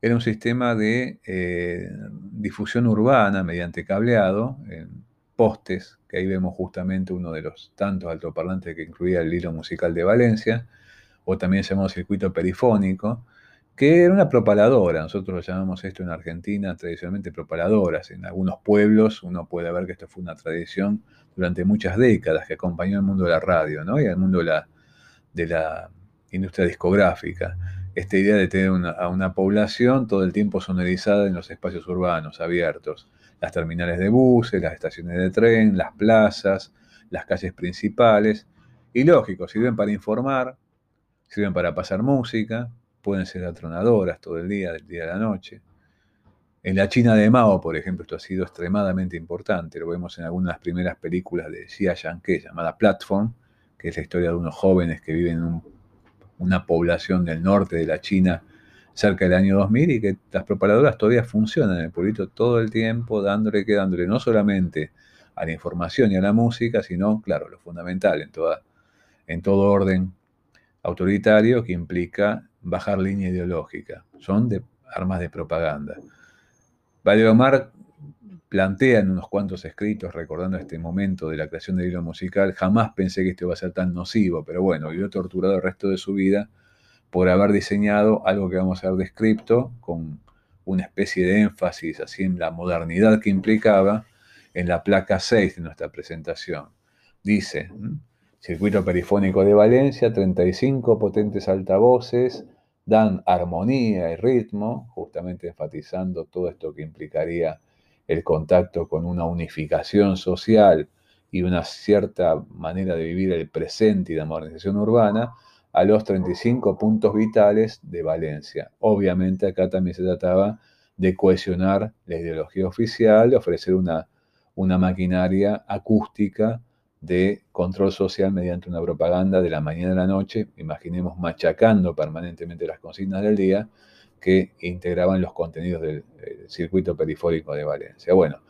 [0.00, 1.90] era un sistema de eh,
[2.32, 5.04] difusión urbana mediante cableado en
[5.36, 9.92] postes, que ahí vemos justamente uno de los tantos altoparlantes que incluía el hilo musical
[9.92, 10.66] de Valencia,
[11.26, 13.26] o también llamó circuito perifónico,
[13.76, 15.02] que era una propaladora.
[15.02, 18.10] Nosotros lo llamamos esto en Argentina tradicionalmente propaladoras.
[18.10, 21.02] En algunos pueblos uno puede ver que esto fue una tradición
[21.36, 24.68] durante muchas décadas que acompañó al mundo de la radio y al mundo de la,
[25.34, 25.90] de la
[26.30, 27.58] industria discográfica.
[27.94, 32.40] Esta idea de tener a una población todo el tiempo sonorizada en los espacios urbanos
[32.40, 33.08] abiertos.
[33.40, 36.72] Las terminales de buses, las estaciones de tren, las plazas,
[37.10, 38.46] las calles principales.
[38.94, 40.56] Y lógico, sirven para informar,
[41.28, 42.70] sirven para pasar música,
[43.06, 45.60] pueden ser atronadoras todo el día, del día a la noche.
[46.64, 49.78] En la China de Mao, por ejemplo, esto ha sido extremadamente importante.
[49.78, 53.32] Lo vemos en algunas primeras películas de Xia Yanke llamada Platform,
[53.78, 55.62] que es la historia de unos jóvenes que viven en
[56.38, 58.42] una población del norte de la China
[58.92, 62.72] cerca del año 2000 y que las propagadoras todavía funcionan en el pueblito todo el
[62.72, 64.90] tiempo, dándole que dándole no solamente
[65.36, 68.62] a la información y a la música, sino, claro, lo fundamental en, toda,
[69.28, 70.12] en todo orden
[70.82, 74.04] autoritario que implica bajar línea ideológica.
[74.18, 74.62] Son de
[74.94, 75.96] armas de propaganda.
[77.04, 77.70] Omar
[78.48, 82.92] plantea en unos cuantos escritos, recordando este momento de la creación del hilo musical, jamás
[82.94, 85.96] pensé que esto iba a ser tan nocivo, pero bueno, vivió torturado el resto de
[85.96, 86.48] su vida
[87.10, 90.20] por haber diseñado algo que vamos a ver descripto, con
[90.64, 94.04] una especie de énfasis así en la modernidad que implicaba
[94.54, 96.66] en la placa 6 de nuestra presentación.
[97.22, 97.70] Dice,
[98.40, 102.44] Circuito perifónico de Valencia, 35 potentes altavoces,
[102.86, 107.60] dan armonía y ritmo, justamente enfatizando todo esto que implicaría
[108.06, 110.88] el contacto con una unificación social
[111.30, 115.32] y una cierta manera de vivir el presente y la modernización urbana,
[115.72, 118.70] a los 35 puntos vitales de Valencia.
[118.78, 120.58] Obviamente acá también se trataba
[120.96, 124.08] de cohesionar la ideología oficial, ofrecer una,
[124.54, 126.62] una maquinaria acústica
[127.00, 132.66] de control social mediante una propaganda de la mañana a la noche, imaginemos machacando permanentemente
[132.66, 133.68] las consignas del día
[134.20, 136.04] que integraban los contenidos del,
[136.48, 138.14] circuito perifórico de Valencia.
[138.14, 138.40] Bueno,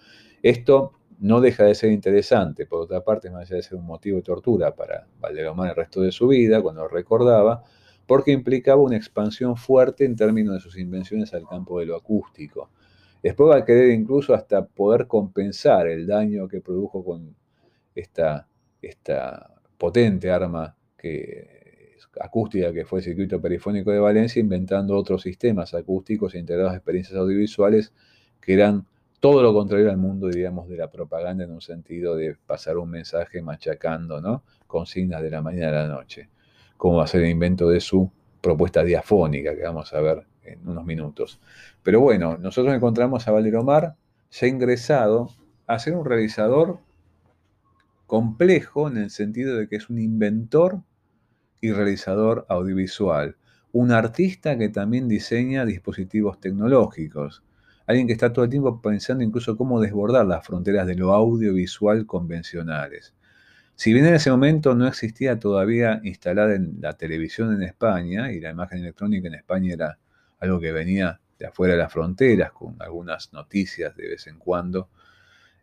[0.43, 4.17] esto no deja de ser interesante, por otra parte, no deja de ser un motivo
[4.17, 7.63] de tortura para Valderomar el resto de su vida, cuando lo recordaba,
[8.07, 12.71] porque implicaba una expansión fuerte en términos de sus invenciones al campo de lo acústico.
[13.23, 17.35] Después va a querer incluso hasta poder compensar el daño que produjo con
[17.97, 18.47] esta,
[18.81, 25.75] esta potente arma que, acústica que fue el circuito perifónico de Valencia, inventando otros sistemas
[25.75, 27.93] acústicos e integrados a experiencias audiovisuales
[28.41, 28.87] que eran
[29.21, 32.91] todo lo contrario al mundo, diríamos, de la propaganda en un sentido de pasar un
[32.91, 34.45] mensaje machacando, ¿no?
[34.67, 36.29] Consignas de la mañana a la noche,
[36.77, 40.69] como va a ser el invento de su propuesta diafónica, que vamos a ver en
[40.69, 41.41] unos minutos.
[41.83, 43.97] Pero bueno, nosotros encontramos a Valeromar
[44.31, 45.31] ya ingresado
[45.67, 46.79] a ser un realizador
[48.07, 50.83] complejo en el sentido de que es un inventor
[51.61, 53.37] y realizador audiovisual,
[53.73, 57.43] un artista que también diseña dispositivos tecnológicos,
[57.87, 62.07] alguien que está todo el tiempo pensando incluso cómo desbordar las fronteras de lo audiovisual
[62.07, 63.15] convencionales.
[63.75, 68.41] Si bien en ese momento no existía todavía instalada en la televisión en España y
[68.41, 69.99] la imagen electrónica en España era
[70.39, 74.89] algo que venía de afuera de las fronteras, con algunas noticias de vez en cuando,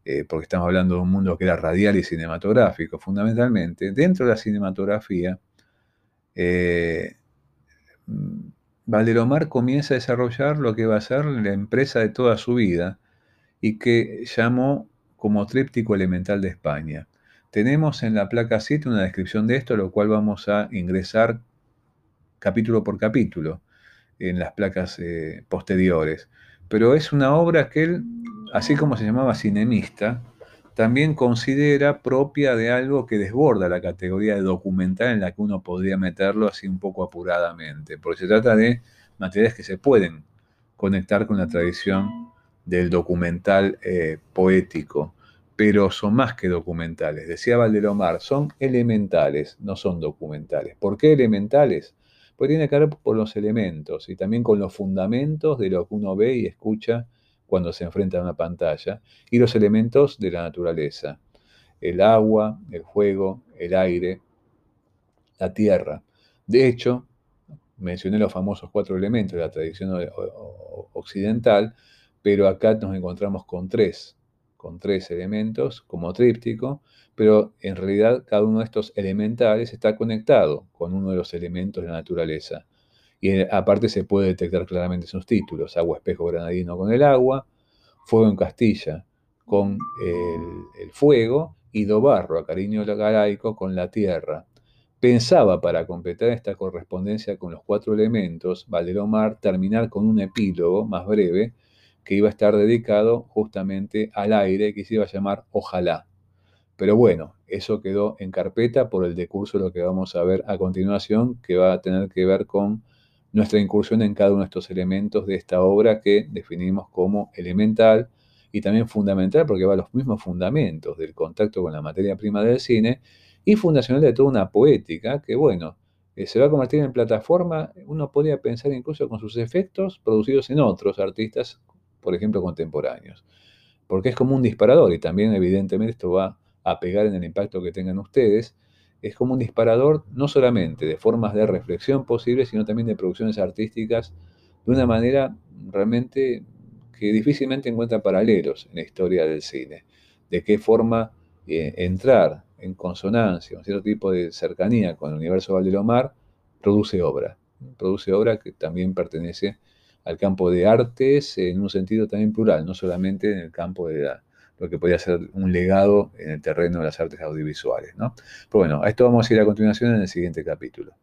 [0.05, 3.91] eh, porque estamos hablando de un mundo que era radial y cinematográfico, fundamentalmente.
[3.91, 5.39] Dentro de la cinematografía,
[6.35, 7.17] eh,
[9.49, 12.99] comienza a desarrollar lo que va a ser la empresa de toda su vida
[13.61, 17.07] y que llamó como tríptico elemental de España.
[17.51, 21.39] Tenemos en la placa 7 una descripción de esto, lo cual vamos a ingresar
[22.39, 23.61] capítulo por capítulo
[24.19, 26.29] en las placas eh, posteriores.
[26.67, 28.03] Pero es una obra que él,
[28.53, 30.21] así como se llamaba cinemista,
[30.75, 35.63] también considera propia de algo que desborda la categoría de documental en la que uno
[35.63, 38.81] podría meterlo así un poco apuradamente, porque se trata de
[39.17, 40.23] materiales que se pueden
[40.77, 42.31] conectar con la tradición
[42.63, 45.15] del documental eh, poético,
[45.55, 47.27] pero son más que documentales.
[47.27, 50.75] Decía Valdelomar, son elementales, no son documentales.
[50.79, 51.95] ¿Por qué elementales?
[52.35, 55.95] Pues tiene que ver con los elementos y también con los fundamentos de lo que
[55.95, 57.07] uno ve y escucha
[57.53, 61.19] cuando se enfrenta a una pantalla y los elementos de la naturaleza.
[61.79, 64.21] El agua, el fuego, el aire,
[65.37, 66.01] la tierra.
[66.47, 67.05] De hecho,
[67.77, 69.91] mencioné los famosos cuatro elementos de la tradición
[70.93, 71.75] occidental,
[72.23, 74.17] pero acá nos encontramos con tres,
[74.57, 76.81] con tres elementos como tríptico,
[77.13, 81.83] pero en realidad cada uno de estos elementales está conectado con uno de los elementos
[81.83, 82.65] de la naturaleza.
[83.23, 87.47] Y eh, aparte se puede detectar claramente sus títulos, agua espejo granadino con el agua,
[88.05, 89.05] fuego en Castilla
[89.45, 94.45] con el, fuego y do barro a cariño galaico con la tierra.
[94.99, 101.07] Pensaba para completar esta correspondencia con los cuatro elementos, Valderomar terminar con un epílogo más
[101.07, 101.53] breve
[102.03, 106.07] que iba a estar dedicado justamente al aire que se iba a llamar Ojalá.
[106.75, 110.43] Pero bueno, eso quedó en carpeta por el decurso de lo que vamos a ver
[110.45, 112.83] a continuación, que va a tener que ver con
[113.33, 118.09] nuestra incursión en cada uno de estos elementos de esta obra que definimos como elemental
[118.51, 122.43] y también fundamental porque va a los mismos fundamentos del contacto con la materia prima
[122.43, 123.01] del cine
[123.43, 125.75] y fundacional de toda una poética que, bueno,
[126.15, 130.51] eh, se va a convertir en plataforma, uno podría pensar incluso con sus efectos producidos
[130.51, 131.59] en otros artistas,
[132.01, 133.25] por ejemplo, contemporáneos,
[133.87, 137.63] porque es como un disparador y también evidentemente esto va a pegar en el impacto
[137.63, 138.55] que tengan ustedes,
[139.03, 143.37] es como un disparador no solamente de formas de reflexión posibles, sino también de producciones
[143.37, 144.13] artísticas
[144.65, 145.35] de una manera
[145.71, 146.43] realmente
[146.97, 149.83] que difícilmente encuentra paralelos en la historia del cine.
[150.31, 151.11] De qué forma
[151.45, 156.13] eh, entrar en consonancia, un cierto tipo de cercanía con el universo Valdelomar,
[156.61, 157.37] produce obra.
[157.77, 159.57] Produce obra que también pertenece
[160.05, 164.03] al campo de artes en un sentido también plural, no solamente en el campo de
[164.03, 164.23] la,
[164.63, 167.97] lo que podría ser un legado en el terreno de las artes audiovisuales.
[167.97, 168.15] ¿no?
[168.49, 170.93] Pero bueno, a esto vamos a ir a continuación en el siguiente capítulo.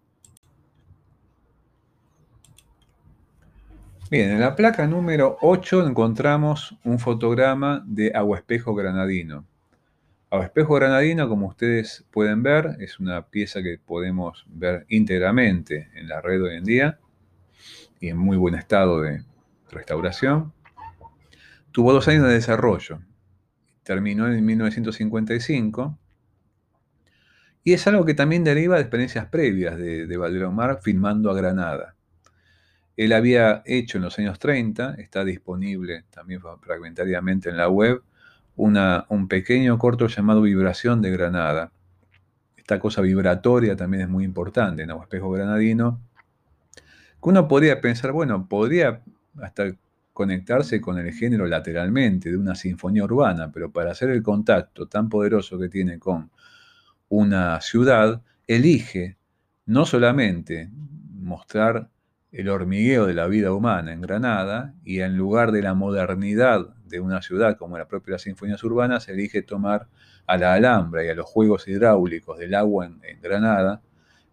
[4.11, 9.44] Bien, en la placa número 8 encontramos un fotograma de Espejo Granadino.
[10.31, 16.23] Espejo Granadino, como ustedes pueden ver, es una pieza que podemos ver íntegramente en la
[16.23, 16.99] red hoy en día
[18.01, 19.23] y en muy buen estado de
[19.70, 20.55] restauración.
[21.73, 23.01] Tuvo dos años de desarrollo
[23.90, 25.98] terminó en 1955.
[27.64, 31.96] Y es algo que también deriva de experiencias previas de, de Valdelomar filmando a Granada.
[32.96, 38.05] Él había hecho en los años 30, está disponible también fragmentariamente en la web,
[38.55, 41.72] un pequeño corto llamado Vibración de Granada.
[42.57, 46.00] Esta cosa vibratoria también es muy importante en Agua Espejo Granadino,
[46.76, 49.03] que uno podría pensar, bueno, podría
[49.42, 49.72] hasta
[50.20, 55.09] conectarse con el género lateralmente de una sinfonía urbana, pero para hacer el contacto tan
[55.09, 56.30] poderoso que tiene con
[57.09, 59.16] una ciudad, elige
[59.64, 60.68] no solamente
[61.14, 61.88] mostrar
[62.33, 67.00] el hormigueo de la vida humana en Granada y en lugar de la modernidad de
[67.00, 69.88] una ciudad como la propia sinfonías urbanas, elige tomar
[70.26, 73.80] a la Alhambra y a los juegos hidráulicos del agua en, en Granada,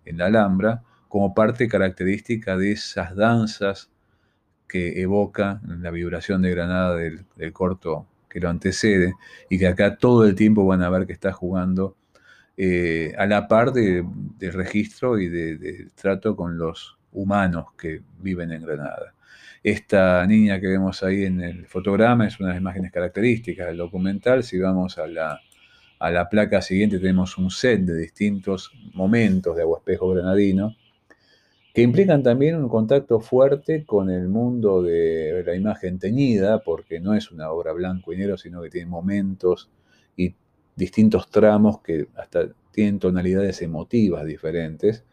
[0.04, 3.90] en la Alhambra, como parte característica de esas danzas
[4.68, 9.14] que evoca la vibración de Granada del, corto que lo antecede
[9.50, 11.96] y que acá todo el tiempo van a ver que está jugando
[12.58, 18.64] eh, a la par del registro y del trato con los humanos que viven en
[18.64, 19.14] Granada.
[19.64, 23.78] Esta niña que vemos ahí en el fotograma es una de las imágenes características del
[23.78, 24.44] documental.
[24.44, 25.42] Si vamos a la,
[26.00, 30.76] a la placa siguiente tenemos un set de distintos momentos de Agua Espejo Granadino
[31.78, 37.14] que implican también un contacto fuerte con el mundo de la imagen teñida, porque no
[37.14, 39.70] es una obra blanco y negro, sino que tiene momentos
[40.16, 40.34] y
[40.76, 45.06] distintos tramos que hasta tienen tonalidades emotivas diferentes.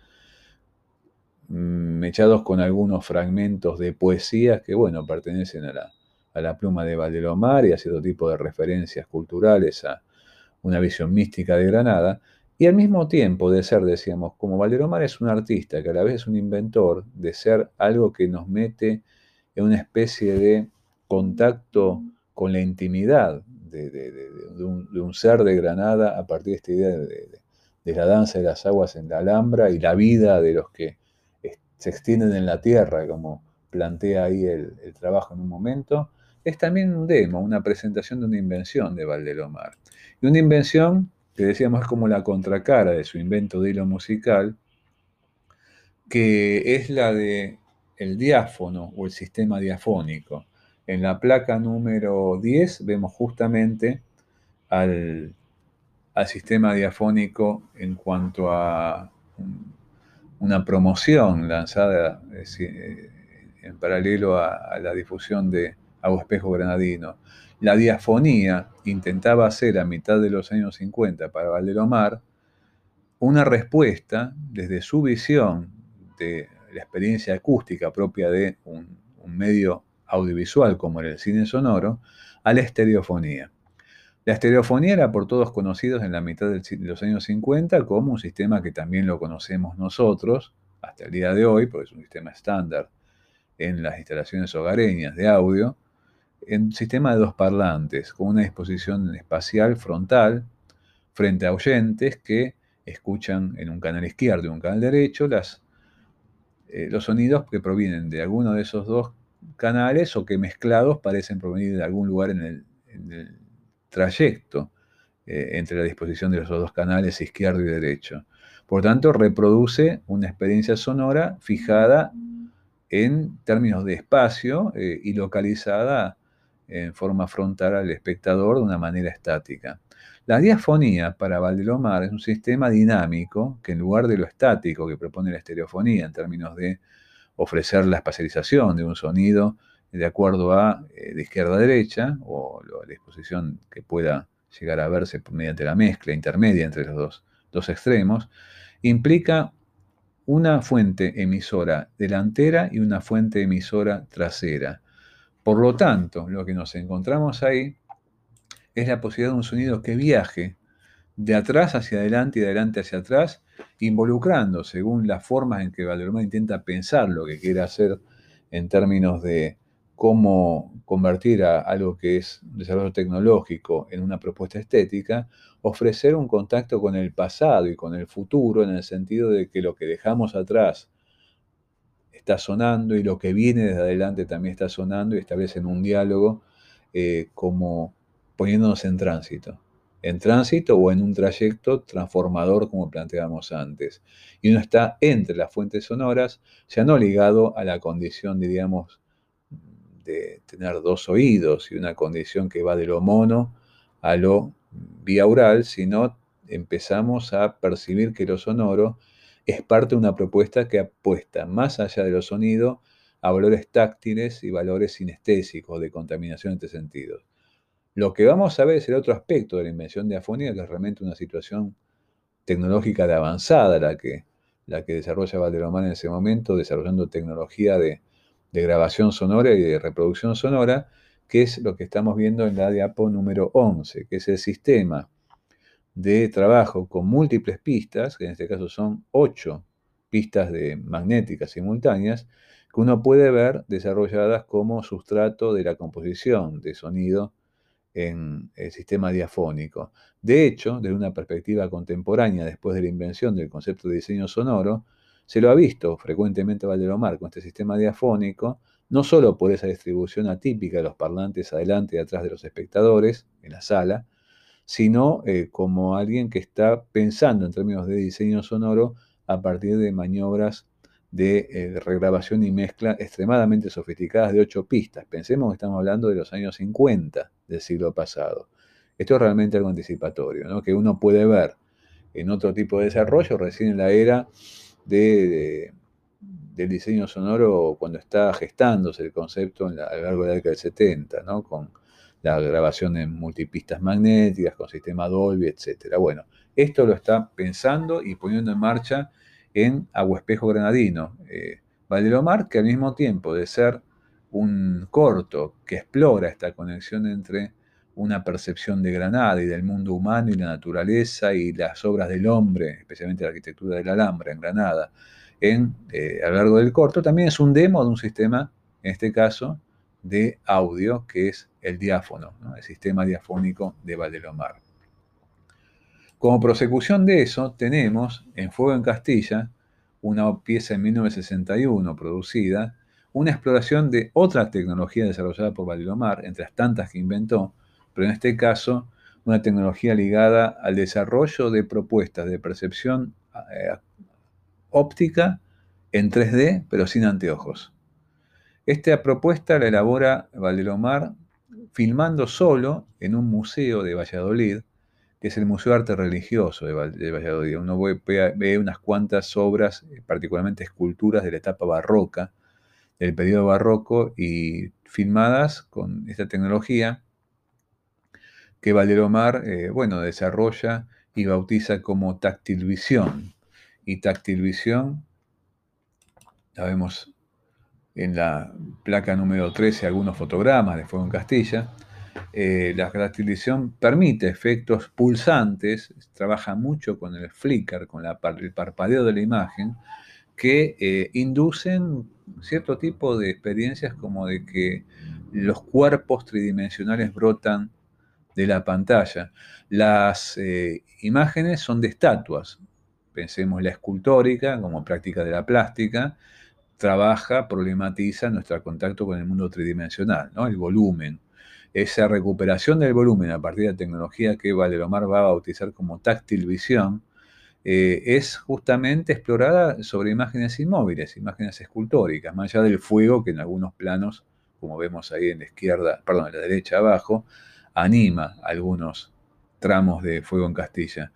[1.49, 5.93] mechados con algunos fragmentos de poesía que, bueno, pertenecen a la,
[6.33, 10.01] a la pluma de Valdelomar y a cierto tipo de referencias culturales a
[10.63, 12.23] una visión mística de Granada,
[12.57, 16.05] y al mismo tiempo de ser, decíamos, como Valdelomar es un artista, que a la
[16.05, 19.03] vez es un inventor, de ser algo que nos mete
[19.55, 20.69] en una especie de
[21.09, 22.03] contacto
[22.33, 24.31] con la intimidad de,
[24.61, 28.95] un, ser de Granada a partir de esta idea de, la danza de las aguas
[28.97, 30.99] en la Alhambra y la vida de los que
[31.79, 36.11] se extienden en la tierra, como plantea ahí el, el trabajo en un momento,
[36.45, 39.73] es también un demo, una presentación de una invención de Valdelomar.
[40.21, 44.57] Y una invención que decíamos es como la contracara de su invento de hilo musical,
[46.09, 47.59] que es la de
[47.97, 50.47] el diáfono o el sistema diafónico.
[50.87, 54.03] En la placa número 10 vemos justamente
[54.69, 55.35] al,
[56.27, 59.11] sistema diafónico en cuanto a
[60.39, 63.11] una promoción lanzada eh,
[63.63, 67.17] en paralelo a, la difusión de Agua Espejo Granadino.
[67.65, 72.21] La diafonía intentaba hacer a mitad de los años 50 para Valdelomar
[73.21, 75.71] una respuesta desde su visión
[76.19, 82.03] de la experiencia acústica propia de un, medio audiovisual como era el cine sonoro,
[82.43, 83.51] a la estereofonía.
[84.27, 88.19] La estereofonía era por todos conocidos en la mitad de los años 50 como un
[88.19, 90.53] sistema que también lo conocemos nosotros
[90.83, 92.91] hasta el día de hoy, porque es un sistema estándar
[93.57, 95.79] en las instalaciones hogareñas de audio,
[96.47, 100.45] en un sistema de dos parlantes, con una disposición espacial frontal
[101.13, 105.29] frente a oyentes que escuchan en un canal izquierdo y un canal derecho
[106.69, 109.13] eh, los sonidos que provienen de alguno de esos dos
[109.57, 112.65] canales o que mezclados parecen provenir de algún lugar en el,
[113.89, 114.73] trayecto
[115.25, 118.25] eh, entre la disposición de los dos canales izquierdo y derecho.
[118.67, 122.13] Por tanto, reproduce una experiencia sonora fijada
[122.89, 126.17] en términos de espacio eh, y localizada
[126.69, 129.81] en forma frontal al espectador de una manera estática.
[130.27, 134.97] La diafonía para Valdelomar es un sistema dinámico que en lugar de lo estático que
[134.97, 136.81] propone la estereofonía en términos de
[137.37, 139.57] ofrecer la espacialización de un sonido
[139.93, 144.89] de acuerdo a eh, de izquierda a derecha o la disposición que pueda llegar a
[144.89, 148.29] verse mediante la mezcla intermedia entre los dos, dos extremos,
[148.83, 149.53] implica
[150.27, 154.81] una fuente emisora delantera y una fuente emisora trasera.
[155.45, 157.77] Por lo tanto, lo que nos encontramos ahí
[158.75, 160.57] es la posibilidad de un sonido que viaje
[161.17, 163.45] de atrás hacia adelante y de adelante hacia atrás,
[163.79, 168.01] involucrando, según las formas en que Valderoma intenta pensar lo que quiere hacer
[168.51, 169.59] en términos de
[169.95, 175.29] cómo convertir a algo que es desarrollo tecnológico en una propuesta estética,
[175.61, 179.61] ofrecer un contacto con el pasado y con el futuro en el sentido de que
[179.61, 180.89] lo que dejamos atrás
[182.25, 186.41] está sonando y lo que viene desde adelante también está sonando y establecen un diálogo
[186.95, 187.95] eh, como
[188.35, 189.61] poniéndonos en tránsito.
[190.01, 194.03] En tránsito o en un trayecto transformador, como planteábamos antes.
[194.41, 199.01] Y uno está entre las fuentes sonoras, ya no ligado a la condición, diríamos,
[200.03, 203.55] de tener dos oídos y una condición que va de lo mono
[204.01, 206.17] a lo biaural, sino
[206.49, 208.99] empezamos a percibir que lo sonoro
[209.47, 212.81] es parte de una propuesta que apuesta más allá de lo sonido
[213.21, 217.25] a valores táctiles y valores sinestésicos de contaminación entre sentidos.
[217.95, 220.61] Lo que vamos a ver es el otro aspecto de la invención de afonía, que
[220.61, 221.77] es realmente una situación
[222.45, 224.25] tecnológica de avanzada la que,
[224.67, 228.01] la que desarrolla Valderomar en ese momento, desarrollando tecnología de,
[228.53, 230.89] grabación sonora y de reproducción sonora,
[231.27, 235.09] que es lo que estamos viendo en la diapo número 11, que es el sistema
[235.95, 239.65] de trabajo con múltiples pistas, que en este caso son ocho
[240.11, 242.27] pistas de magnéticas simultáneas,
[242.73, 247.33] que uno puede ver desarrolladas como sustrato de la composición de sonido
[247.95, 249.93] en el sistema diafónico.
[250.21, 254.85] De hecho, desde una perspectiva contemporánea, después de la invención del concepto de diseño sonoro,
[255.27, 260.29] se lo ha visto frecuentemente Valderomar con este sistema diafónico, no solo por esa distribución
[260.29, 264.07] atípica de los parlantes adelante y atrás de los espectadores en la sala,
[264.65, 268.95] sino eh, como alguien que está pensando en términos de diseño sonoro
[269.27, 270.67] a partir de maniobras
[271.11, 275.05] de eh, regrabación y mezcla extremadamente sofisticadas de ocho pistas.
[275.05, 278.49] Pensemos que estamos hablando de los años 50 del siglo pasado.
[278.99, 280.63] Esto es realmente algo anticipatorio, ¿no?
[280.63, 281.57] que uno puede ver
[282.15, 284.29] en otro tipo de desarrollo, recién en la era
[284.85, 285.73] de,
[286.21, 290.59] del diseño sonoro cuando está gestándose el concepto a lo largo de la década del
[290.59, 291.43] 70, ¿no?
[291.43, 291.71] con
[292.25, 295.97] la grabación en multipistas magnéticas, con sistema Dolby, etc.
[295.99, 296.25] Bueno,
[296.57, 299.11] esto lo está pensando y poniendo en marcha
[299.53, 301.17] en Agua Espejo Granadino.
[301.29, 303.81] Eh, Valdelomar, que al mismo tiempo de ser
[304.31, 307.53] un corto que explora esta conexión entre
[307.95, 312.27] una percepción de Granada y del mundo humano y la naturaleza y las obras del
[312.27, 314.91] hombre, especialmente la arquitectura del Alhambra en Granada,
[315.41, 318.51] en, eh, a lo largo del corto, también es un demo de un sistema,
[318.83, 319.61] en este caso,
[320.05, 324.57] de audio, que es el diáfono, el sistema diafónico de Valdelomar.
[326.19, 329.51] Como prosecución de eso, tenemos en Fuego en Castilla,
[330.01, 332.77] una pieza en 1961 producida,
[333.13, 337.53] una exploración de otra tecnología desarrollada por Valdelomar, entre las tantas que inventó,
[337.95, 338.89] pero en este caso
[339.25, 343.77] una tecnología ligada al desarrollo de propuestas de percepción eh,
[344.71, 345.41] óptica
[345.93, 347.74] en 3D, pero sin anteojos.
[348.67, 351.13] Esta propuesta la elabora Valdelomar
[351.75, 354.61] filmando solo en un museo de Valladolid,
[355.21, 356.73] que es el Museo de Arte Religioso de,
[357.13, 357.59] Valladolid.
[357.59, 362.33] Uno ve, unas cuantas obras, eh, particularmente esculturas de la etapa barroca,
[362.99, 367.03] del periodo barroco, y filmadas con esta tecnología
[368.63, 373.35] que Valdelomar, eh, bueno, desarrolla y bautiza como táctil visión.
[373.85, 375.05] Y táctil visión,
[376.55, 377.14] la vemos
[377.95, 381.73] en la placa número 13 algunos fotogramas de Fuego en Castilla.
[382.33, 389.13] Eh, la táctil-visión permite efectos pulsantes, trabaja mucho con el flicker, con el parpadeo de
[389.13, 389.77] la imagen,
[390.37, 392.09] que eh, inducen
[392.41, 394.85] cierto tipo de experiencias como de que
[395.33, 397.71] los cuerpos tridimensionales brotan
[398.35, 399.33] de la pantalla.
[399.69, 402.59] Las eh, imágenes son de estatuas.
[403.13, 406.17] Pensemos la escultórica como práctica de la plástica.
[406.77, 410.47] Trabaja, problematiza nuestro contacto con el mundo tridimensional, ¿no?
[410.47, 411.21] el volumen.
[411.73, 415.99] Esa recuperación del volumen a partir de la tecnología que Valeromar va a bautizar como
[415.99, 417.03] táctil visión,
[417.65, 423.41] eh, es justamente explorada sobre imágenes inmóviles, imágenes escultóricas, más allá del fuego que en
[423.41, 424.25] algunos planos,
[424.61, 427.25] como vemos ahí en la izquierda, perdón, en la derecha abajo,
[427.73, 429.13] anima algunos
[429.59, 431.13] tramos de Fuego en Castilla.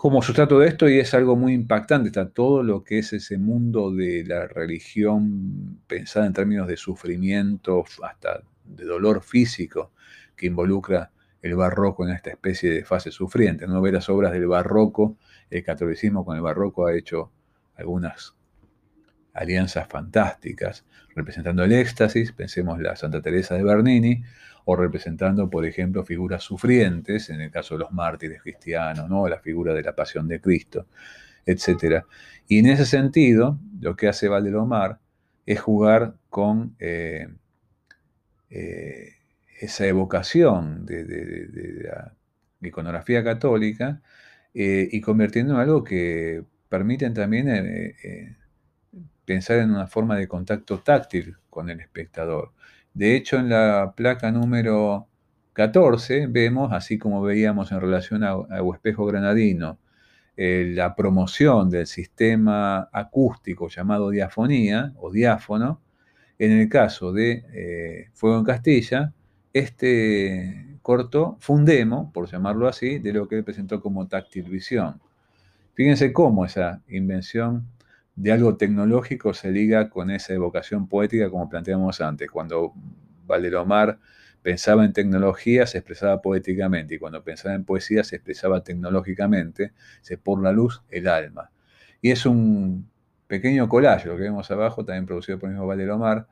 [0.00, 3.36] Como sustrato de esto, y es algo muy impactante, está todo lo que es ese
[3.36, 9.92] mundo de la religión pensada en términos de sufrimiento, hasta de dolor físico,
[10.34, 13.66] que involucra el barroco en esta especie de fase sufriente.
[13.66, 15.18] No ver las obras del barroco,
[15.50, 17.30] el catolicismo con el barroco ha hecho
[17.76, 18.34] algunas
[19.34, 24.22] alianzas fantásticas, representando el éxtasis, pensemos la Santa Teresa de Bernini,
[24.72, 29.26] o representando, por ejemplo, figuras sufrientes, en el caso de los mártires cristianos, ¿no?
[29.26, 30.86] la figura de la pasión de Cristo,
[31.44, 32.04] etc.
[32.46, 35.00] Y en ese sentido, lo que hace Valdelomar
[35.44, 37.26] es jugar con eh,
[38.50, 39.14] eh,
[39.60, 42.14] esa evocación de, la
[42.62, 44.00] iconografía católica
[44.54, 47.96] eh, y convirtiendo en algo que permiten también
[49.24, 52.52] pensar en una forma de contacto táctil con el espectador.
[52.94, 55.08] De hecho, en la placa número
[55.52, 58.36] 14 vemos, así como veíamos en relación a,
[58.72, 59.78] Espejo Granadino,
[60.36, 65.80] eh, la promoción del sistema acústico llamado diafonía o diáfono.
[66.38, 69.12] En el caso de eh, Fuego en Castilla,
[69.52, 71.56] este corto fue
[72.12, 75.00] por llamarlo así, de lo que él presentó como táctil visión.
[75.74, 77.66] Fíjense cómo esa invención
[78.20, 82.30] de algo tecnológico se liga con esa evocación poética como planteamos antes.
[82.30, 82.74] Cuando
[83.26, 83.98] Valderomar
[84.42, 90.18] pensaba en tecnología, se expresaba poéticamente, y cuando pensaba en poesía, se expresaba tecnológicamente, se
[90.18, 91.50] por la luz el alma.
[92.02, 92.90] Y es un
[93.26, 96.26] pequeño collage, lo que vemos abajo, también producido por el mismo Valderomar,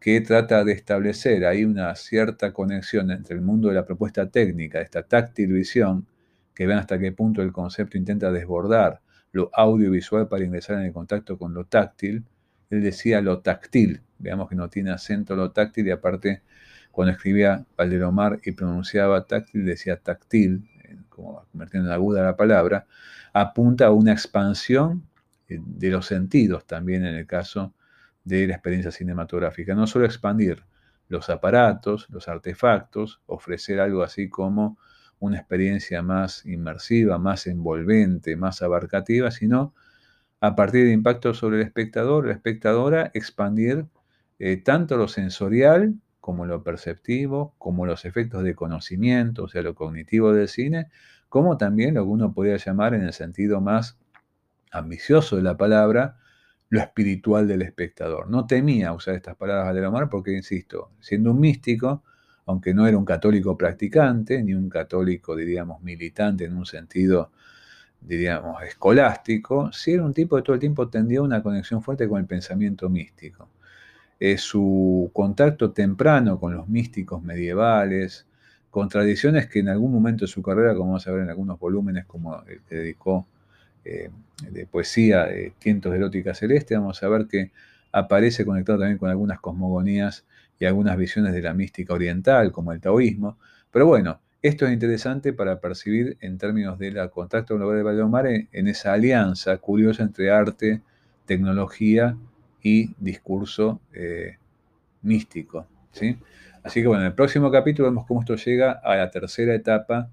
[0.00, 4.78] que trata de establecer ahí una cierta conexión entre el mundo de la propuesta técnica,
[4.78, 6.06] de esta táctil visión,
[6.54, 9.02] que ven hasta qué punto el concepto intenta desbordar
[9.34, 12.24] lo audiovisual para ingresar en el contacto con lo táctil.
[12.70, 16.42] Él decía lo táctil, veamos que no tiene acento lo táctil y aparte
[16.92, 20.70] cuando escribía Valderomar y pronunciaba táctil decía táctil,
[21.08, 22.86] como convirtiendo en aguda la palabra,
[23.32, 25.02] apunta a una expansión
[25.48, 27.74] eh, de los sentidos también en el caso
[28.22, 29.74] de la experiencia cinematográfica.
[29.74, 30.62] No solo expandir
[31.08, 34.78] los aparatos, los artefactos, ofrecer algo así como
[35.18, 39.74] una experiencia más inmersiva, más envolvente, más abarcativa, sino
[40.40, 43.86] a partir de impacto sobre el espectador, la espectadora, expandir
[44.38, 49.74] eh, tanto lo sensorial como lo perceptivo, como los efectos de conocimiento, o sea, lo
[49.74, 50.88] cognitivo del cine,
[51.28, 53.98] como también lo que uno podría llamar en el sentido más
[54.70, 56.18] ambicioso de la palabra,
[56.68, 58.28] lo espiritual del espectador.
[58.28, 62.02] No temía usar estas palabras de Omar porque, insisto, siendo un místico,
[62.46, 67.30] aunque no era un católico practicante, ni un católico, diríamos, militante en un sentido
[68.06, 72.20] diríamos, escolástico, sí era un tipo que todo el tiempo tendía una conexión fuerte con
[72.20, 73.48] el pensamiento místico.
[74.38, 78.26] su contacto temprano con los místicos medievales,
[78.70, 81.58] con tradiciones que en algún momento de su carrera, como vamos a ver en algunos
[81.58, 83.26] volúmenes, como el que dedicó
[83.84, 84.10] eh,
[84.50, 87.52] de poesía, de Tientos erótica celeste, vamos a ver que
[87.92, 90.24] aparece conectado también con algunas cosmogonías
[90.58, 93.38] y algunas visiones de la mística oriental, como el taoísmo.
[93.70, 98.48] Pero bueno, esto es interesante para percibir en términos del contacto global de Valdemar en,
[98.52, 100.82] en esa alianza curiosa entre arte,
[101.26, 102.16] tecnología
[102.62, 104.38] y discurso eh,
[105.02, 105.66] místico.
[105.92, 106.18] ¿sí?
[106.62, 110.10] Así que bueno, en el próximo capítulo vemos cómo esto llega a la tercera etapa,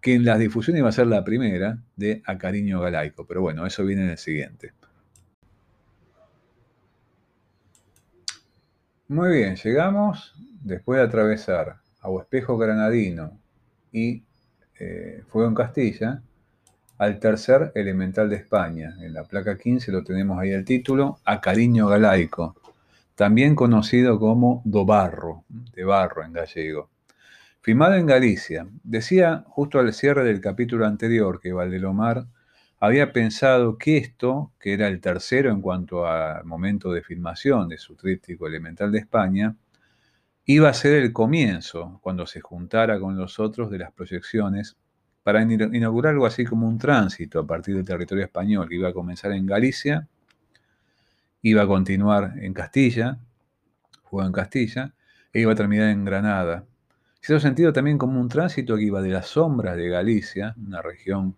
[0.00, 3.26] que en las difusiones iba a ser la primera, de Acariño Galaico.
[3.26, 4.72] Pero bueno, eso viene en el siguiente.
[9.08, 11.76] Muy bien, llegamos después de atravesar
[12.20, 13.38] Espejo Granadino
[13.92, 14.24] y
[14.78, 16.22] eh, Fuego en Castilla,
[16.98, 18.96] al tercer elemental de España.
[19.00, 22.56] En la placa 15 lo tenemos ahí el título, A Cariño Galaico,
[23.14, 26.90] también conocido como Do Barro, de barro en gallego.
[27.60, 28.66] Filmado en Galicia.
[28.84, 32.26] Decía justo al cierre del capítulo anterior que Valdelomar
[32.78, 37.78] había pensado que esto, que era el tercero en cuanto al momento de filmación de
[37.78, 39.56] su tríptico elemental de España,
[40.44, 44.76] iba a ser el comienzo, cuando se juntara con los otros, de las proyecciones
[45.22, 48.92] para inaugurar algo así como un tránsito a partir del territorio español, que iba a
[48.92, 50.06] comenzar en Galicia,
[51.42, 53.18] iba a continuar en Castilla,
[54.04, 54.94] fue en Castilla,
[55.32, 56.64] e iba a terminar en Granada.
[57.20, 61.34] Se sentido también como un tránsito que iba de las sombras de Galicia, una región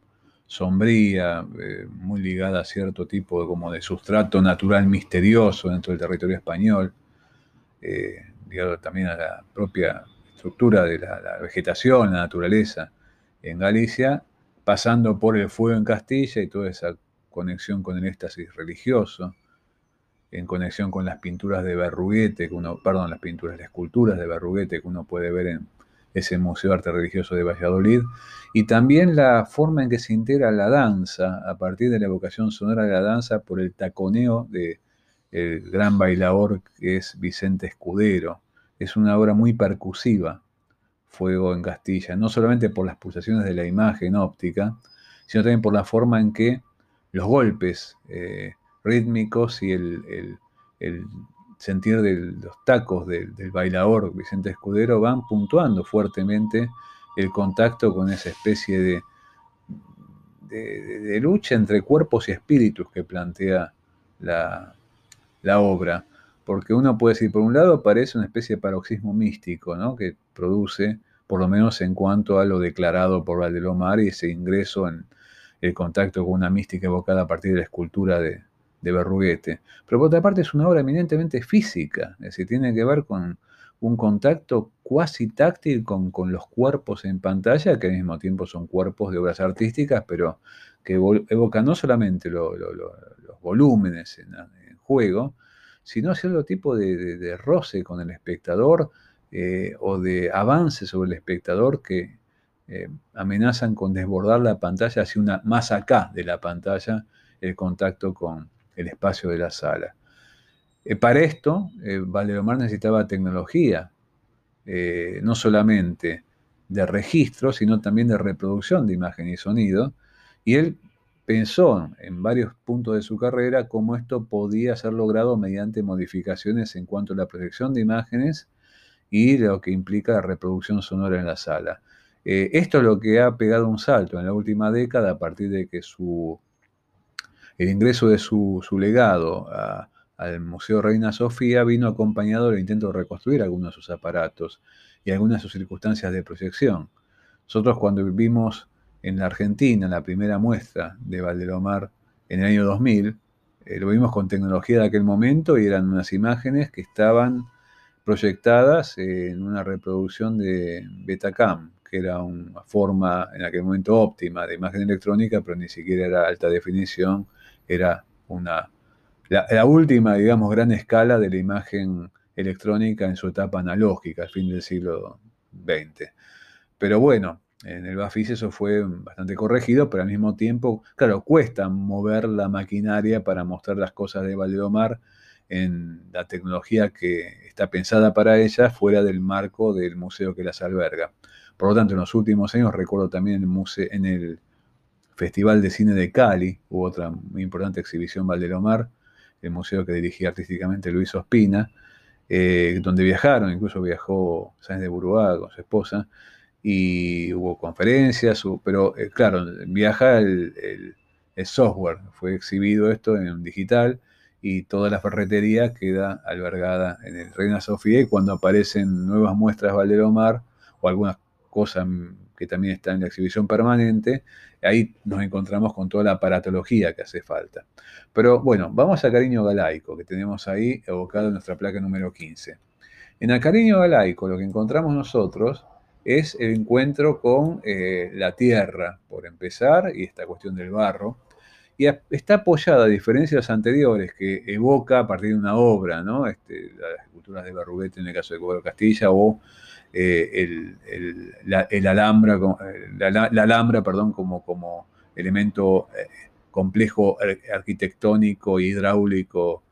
[0.49, 6.01] sombría, eh, muy ligada a cierto tipo de, como de sustrato natural misterioso dentro del
[6.01, 6.93] territorio español,
[7.83, 12.91] eh, ligado también a la propia estructura de la, vegetación, la naturaleza
[13.43, 14.25] en Galicia,
[14.65, 16.97] pasando por el fuego en Castilla y toda esa
[17.29, 19.35] conexión con el éxtasis religioso,
[20.31, 24.27] en conexión con las pinturas de Berruguete, que uno, perdón, las pinturas, las esculturas de
[24.27, 25.69] Berruguete que uno puede ver en
[26.15, 28.01] ese Museo de Arte Religioso de Valladolid,
[28.55, 32.51] y también la forma en que se integra la danza a partir de la evocación
[32.51, 34.81] sonora de la danza por el taconeo de
[35.31, 38.41] el gran bailador que es Vicente Escudero.
[38.79, 40.43] Es una obra muy percusiva,
[41.07, 44.77] Fuego en Castilla, no solamente por las pulsaciones de la imagen óptica,
[45.27, 46.63] sino también por la forma en que
[47.13, 48.55] los golpes eh,
[48.85, 50.39] rítmicos y el,
[51.59, 56.71] sentir de los tacos del, bailador Vicente Escudero van puntuando fuertemente
[57.17, 59.03] el contacto con esa especie de,
[60.49, 63.73] de, lucha entre cuerpos y espíritus que plantea
[64.21, 64.73] la,
[65.43, 66.07] la obra,
[66.45, 69.97] porque uno puede decir, por un lado parece una especie de paroxismo místico, ¿no?
[69.97, 74.89] que produce, por lo menos en cuanto a lo declarado por Valdelomar y ese ingreso
[74.89, 75.07] en
[75.61, 78.45] el contacto con una mística evocada a partir de la escultura de,
[78.81, 79.61] de Berruguete.
[79.87, 83.39] Pero por otra parte es una obra eminentemente física, es decir, tiene que ver con
[83.81, 89.13] un contacto cuasi táctil con, los cuerpos en pantalla, que al mismo tiempo son cuerpos
[89.13, 90.41] de obras artísticas, pero
[90.83, 92.51] que evocan no solamente los
[93.43, 94.35] volúmenes en,
[94.83, 95.35] juego,
[95.83, 98.91] sino cierto tipo de, roce con el espectador
[99.31, 102.19] eh, o de avance sobre el espectador que
[102.69, 107.05] eh, amenazan con desbordar la pantalla hacia una más acá de la pantalla
[107.41, 108.49] el contacto con
[108.79, 109.95] el espacio de la sala.
[110.85, 111.71] Eh, para esto,
[112.07, 113.91] Valderomar necesitaba tecnología,
[115.23, 116.25] no solamente
[116.69, 119.95] de registro, sino también de reproducción de imagen y sonido,
[120.45, 120.79] y él
[121.29, 126.87] pensó en varios puntos de su carrera cómo esto podía ser logrado mediante modificaciones en
[126.87, 128.49] cuanto a la proyección de imágenes
[129.11, 131.83] y lo que implica la reproducción sonora en la sala.
[132.25, 135.51] Eh, esto es lo que ha pegado un salto en la última década a partir
[135.51, 136.41] de que su,
[137.59, 139.49] el ingreso de su, legado
[140.17, 144.61] al Museo Reina Sofía vino acompañado del intento de reconstruir algunos de sus aparatos
[145.05, 146.89] y algunas de sus circunstancias de proyección.
[147.45, 148.69] Nosotros cuando vivimos
[149.03, 151.91] en la Argentina, la primera muestra de Valdelomar
[152.29, 153.17] en el año 2000,
[153.65, 157.47] eh, lo vimos con tecnología de aquel momento y eran unas imágenes que estaban
[158.05, 164.55] proyectadas en una reproducción de Betacam, que era una forma en aquel momento óptima de
[164.55, 167.27] imagen electrónica, pero ni siquiera era alta definición,
[167.69, 168.71] era una,
[169.29, 174.49] la, última, digamos, gran escala de la imagen electrónica en su etapa analógica, al fin
[174.49, 175.21] del siglo
[175.53, 176.13] XX.
[176.79, 181.69] Pero bueno, en el Bafis eso fue bastante corregido, pero al mismo tiempo, claro, cuesta
[181.69, 185.01] mover la maquinaria para mostrar las cosas de Valdeomar
[185.49, 190.63] en la tecnología que está pensada para ella fuera del marco del museo que las
[190.63, 191.13] alberga.
[191.57, 194.41] Por lo tanto, en los últimos años recuerdo también el, museo, en el
[195.19, 198.89] Festival de Cine de Cali, hubo otra muy importante exhibición Valdelomar,
[199.43, 201.73] el museo que dirigía artísticamente Luis Ospina,
[202.29, 206.07] eh, donde viajaron, incluso viajó Sáenz de Buruá con su esposa,
[206.63, 210.95] y hubo conferencias, pero eh, claro, viaja el,
[211.45, 214.01] software, fue exhibido esto en digital
[214.41, 219.75] y toda la ferretería queda albergada en el Reina Sofía y cuando aparecen nuevas muestras
[219.75, 220.43] Valdelomar
[220.81, 221.17] o algunas
[221.51, 221.87] cosas
[222.37, 224.23] que también están en la exhibición permanente,
[224.63, 227.65] ahí nos encontramos con toda la aparatología que hace falta.
[228.13, 232.59] Pero bueno, vamos a Cariño Galaico, que tenemos ahí evocado en nuestra placa número 15.
[233.21, 235.65] En el Cariño Galaico lo que encontramos nosotros
[236.05, 241.19] es el encuentro con eh, la tierra, por empezar, y esta cuestión del barro.
[241.77, 246.03] Y está apoyada, a diferencia de las anteriores, que evoca a partir de una obra,
[246.03, 246.27] ¿no?
[246.27, 249.41] Este, las esculturas de Barruguete en el caso de Cobro Castilla, o
[249.93, 252.39] eh, el, alhambra,
[252.99, 254.87] la, alhambra perdón, como, como
[255.17, 256.07] elemento eh,
[256.51, 257.17] complejo
[257.53, 259.63] arquitectónico, hidráulico,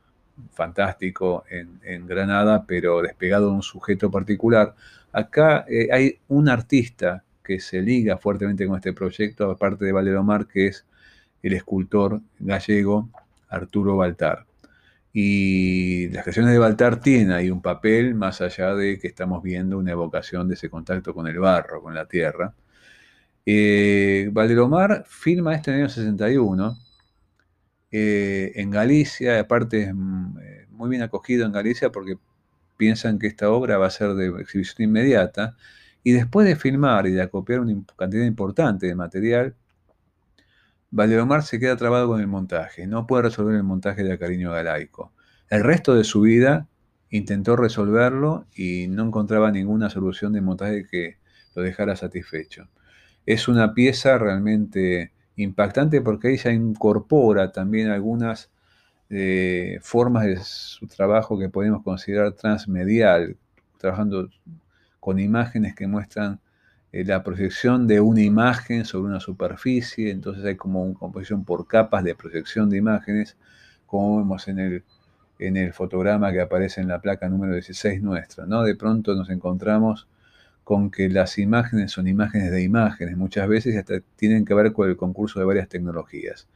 [0.52, 4.74] fantástico en, Granada, pero despegado de un sujeto particular.
[5.12, 10.46] Acá eh, hay un artista que se liga fuertemente con este proyecto, aparte de Valeromar,
[10.46, 10.84] que es
[11.42, 13.08] el escultor gallego
[13.48, 14.44] Arturo Baltar.
[15.18, 19.78] Y las creaciones de Baltar tienen ahí un papel, más allá de que estamos viendo
[19.78, 22.54] una evocación de ese contacto con el barro, con la tierra.
[23.46, 24.30] Eh,
[25.06, 26.78] filma este en el año 61
[27.92, 32.18] eh, en Galicia, aparte es mm, eh, muy bien acogido en Galicia porque
[32.76, 35.56] piensan que esta obra va a ser de exhibición inmediata,
[36.02, 39.54] y después de filmar y de acopiar una cantidad importante de material,
[40.90, 45.12] Valderomar se queda trabado con el montaje, no puede resolver el montaje de Cariño Galaico.
[45.50, 46.68] El resto de su vida
[47.10, 51.18] intentó resolverlo y no encontraba ninguna solución de montaje que
[51.54, 52.68] lo dejara satisfecho.
[53.26, 58.50] Es una pieza realmente impactante porque ella incorpora también algunas
[59.10, 63.36] eh, formas de su trabajo que podemos considerar transmedial,
[63.78, 64.28] trabajando
[65.00, 66.40] con imágenes que muestran
[67.04, 72.04] la proyección de una imagen sobre una superficie, entonces hay como una composición por capas
[72.04, 73.36] de proyección de imágenes,
[73.86, 74.84] como vemos en el,
[75.38, 78.62] en el fotograma que aparece en la placa número 16 nuestra, ¿no?
[78.62, 80.08] De pronto nos encontramos
[80.64, 84.88] con que las imágenes son imágenes de imágenes, muchas veces hasta tienen que ver con
[84.88, 86.48] el concurso de varias tecnologías.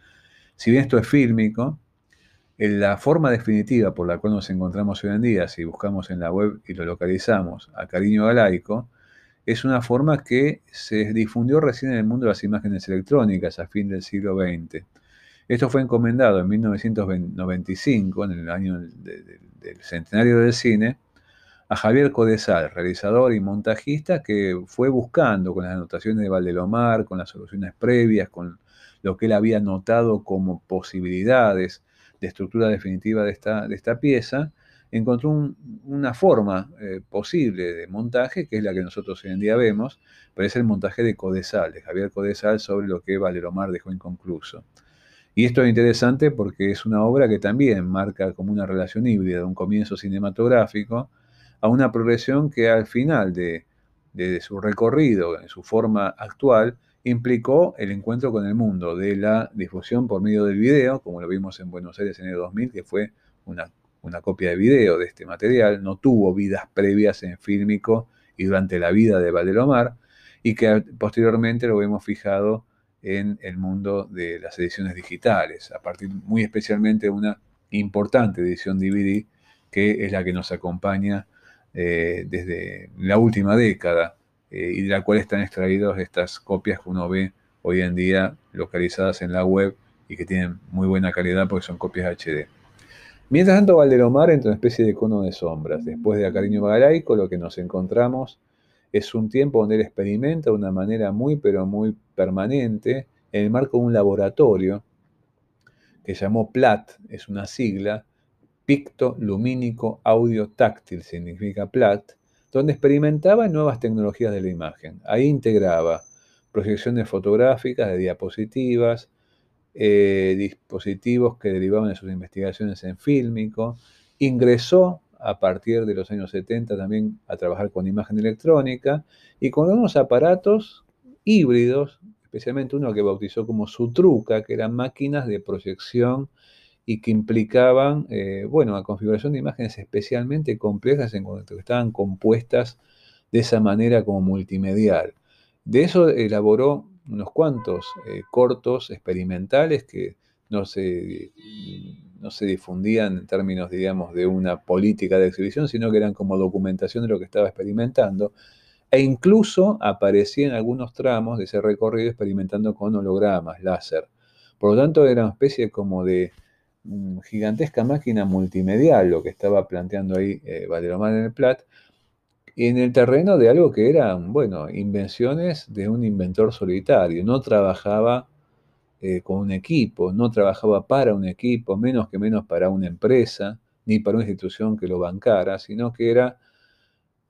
[0.57, 1.79] Si bien esto es fílmico,
[2.59, 6.31] la forma definitiva por la cual nos encontramos hoy en día, si buscamos en la
[6.31, 8.89] web y lo localizamos a Cariño Galaico,
[9.47, 13.67] es una forma que se difundió recién en el mundo de las imágenes electrónicas a
[13.67, 14.85] fin del siglo XX.
[15.49, 20.99] Esto fue encomendado en 1995, en el año del centenario del cine,
[21.69, 27.19] a Javier Codesal, realizador y montajista, que fue buscando con las anotaciones de Valdelomar, con
[27.19, 28.59] las soluciones previas, con
[29.03, 31.83] lo que él había notado como posibilidades
[32.21, 34.53] de estructura definitiva de esta, de esta pieza,
[34.93, 39.57] encontró una forma eh, posible de montaje, que es la que nosotros hoy en día
[39.57, 40.01] vemos,
[40.35, 44.65] pero es el montaje de Codesal, de Javier Codesal, sobre lo que Valdelomar dejó inconcluso.
[45.35, 49.39] Y esto es interesante porque es una obra que también marca como una relación híbrida
[49.39, 51.09] de un comienzo cinematográfico,
[51.61, 53.65] a una progresión que al final de,
[54.41, 60.09] su recorrido, en su forma actual, implicó el encuentro con el mundo, de la difusión
[60.09, 63.13] por medio del video, como lo vimos en Buenos Aires en el 2000, que fue
[63.47, 63.71] una,
[64.23, 68.91] copia de video de este material, no tuvo vidas previas en fílmico y durante la
[68.91, 69.95] vida de Valdelomar,
[70.43, 72.65] y que posteriormente lo vemos fijado
[73.03, 77.41] en el mundo de las ediciones digitales, a partir muy especialmente de una
[77.71, 79.25] importante edición DVD,
[79.71, 81.27] que es la que nos acompaña
[81.73, 84.17] eh, desde la última década
[84.51, 87.33] eh, y de la cual están extraídas estas copias que uno ve
[87.63, 89.77] hoy en día localizadas en la web
[90.09, 92.60] y que tienen muy buena calidad porque son copias HD.
[93.33, 95.85] Mientras tanto, Valdelomar entra en una especie de cono de sombras.
[95.85, 98.41] Después de Acariño Magalaico, lo que nos encontramos
[98.91, 103.51] es un tiempo donde él experimenta de una manera muy, pero muy permanente en el
[103.51, 104.83] marco de un laboratorio
[106.05, 108.05] que llamó PLAT, es una sigla,
[108.65, 112.15] Picto Lumínico Audio Táctil, significa PLAT,
[112.51, 115.01] donde experimentaba nuevas tecnologías de la imagen.
[115.05, 116.03] Ahí integraba
[116.51, 119.09] proyecciones fotográficas de diapositivas,
[119.83, 123.79] eh, dispositivos que derivaban de sus investigaciones en fílmico,
[124.19, 129.07] ingresó a partir de los años 70 también a trabajar con imagen electrónica
[129.41, 130.85] y con unos aparatos
[131.25, 136.29] híbridos, especialmente uno que bautizó como Sutruca, que eran máquinas de proyección
[136.85, 142.79] y que implicaban, eh, bueno, la configuración de imágenes especialmente complejas en cuanto estaban compuestas
[143.33, 145.15] de esa manera como multimedial.
[145.65, 150.17] De eso elaboró unos cuantos eh, cortos experimentales que
[150.51, 151.33] no se,
[152.21, 156.37] no se difundían en términos, digamos, de una política de exhibición, sino que eran como
[156.37, 158.33] documentación de lo que estaba experimentando.
[158.91, 164.09] E incluso aparecía en algunos tramos de ese recorrido experimentando con hologramas, láser.
[164.59, 166.33] Por lo tanto, era una especie como de
[166.83, 171.63] mm, gigantesca máquina multimedial lo que estaba planteando ahí eh, en el Plat,
[172.57, 177.25] en el terreno de algo que eran, bueno, invenciones de un inventor solitario.
[177.25, 178.29] No trabajaba
[179.01, 183.59] eh, con un equipo, no trabajaba para un equipo, menos que menos para una empresa,
[183.87, 186.39] ni para una institución que lo bancara, sino que era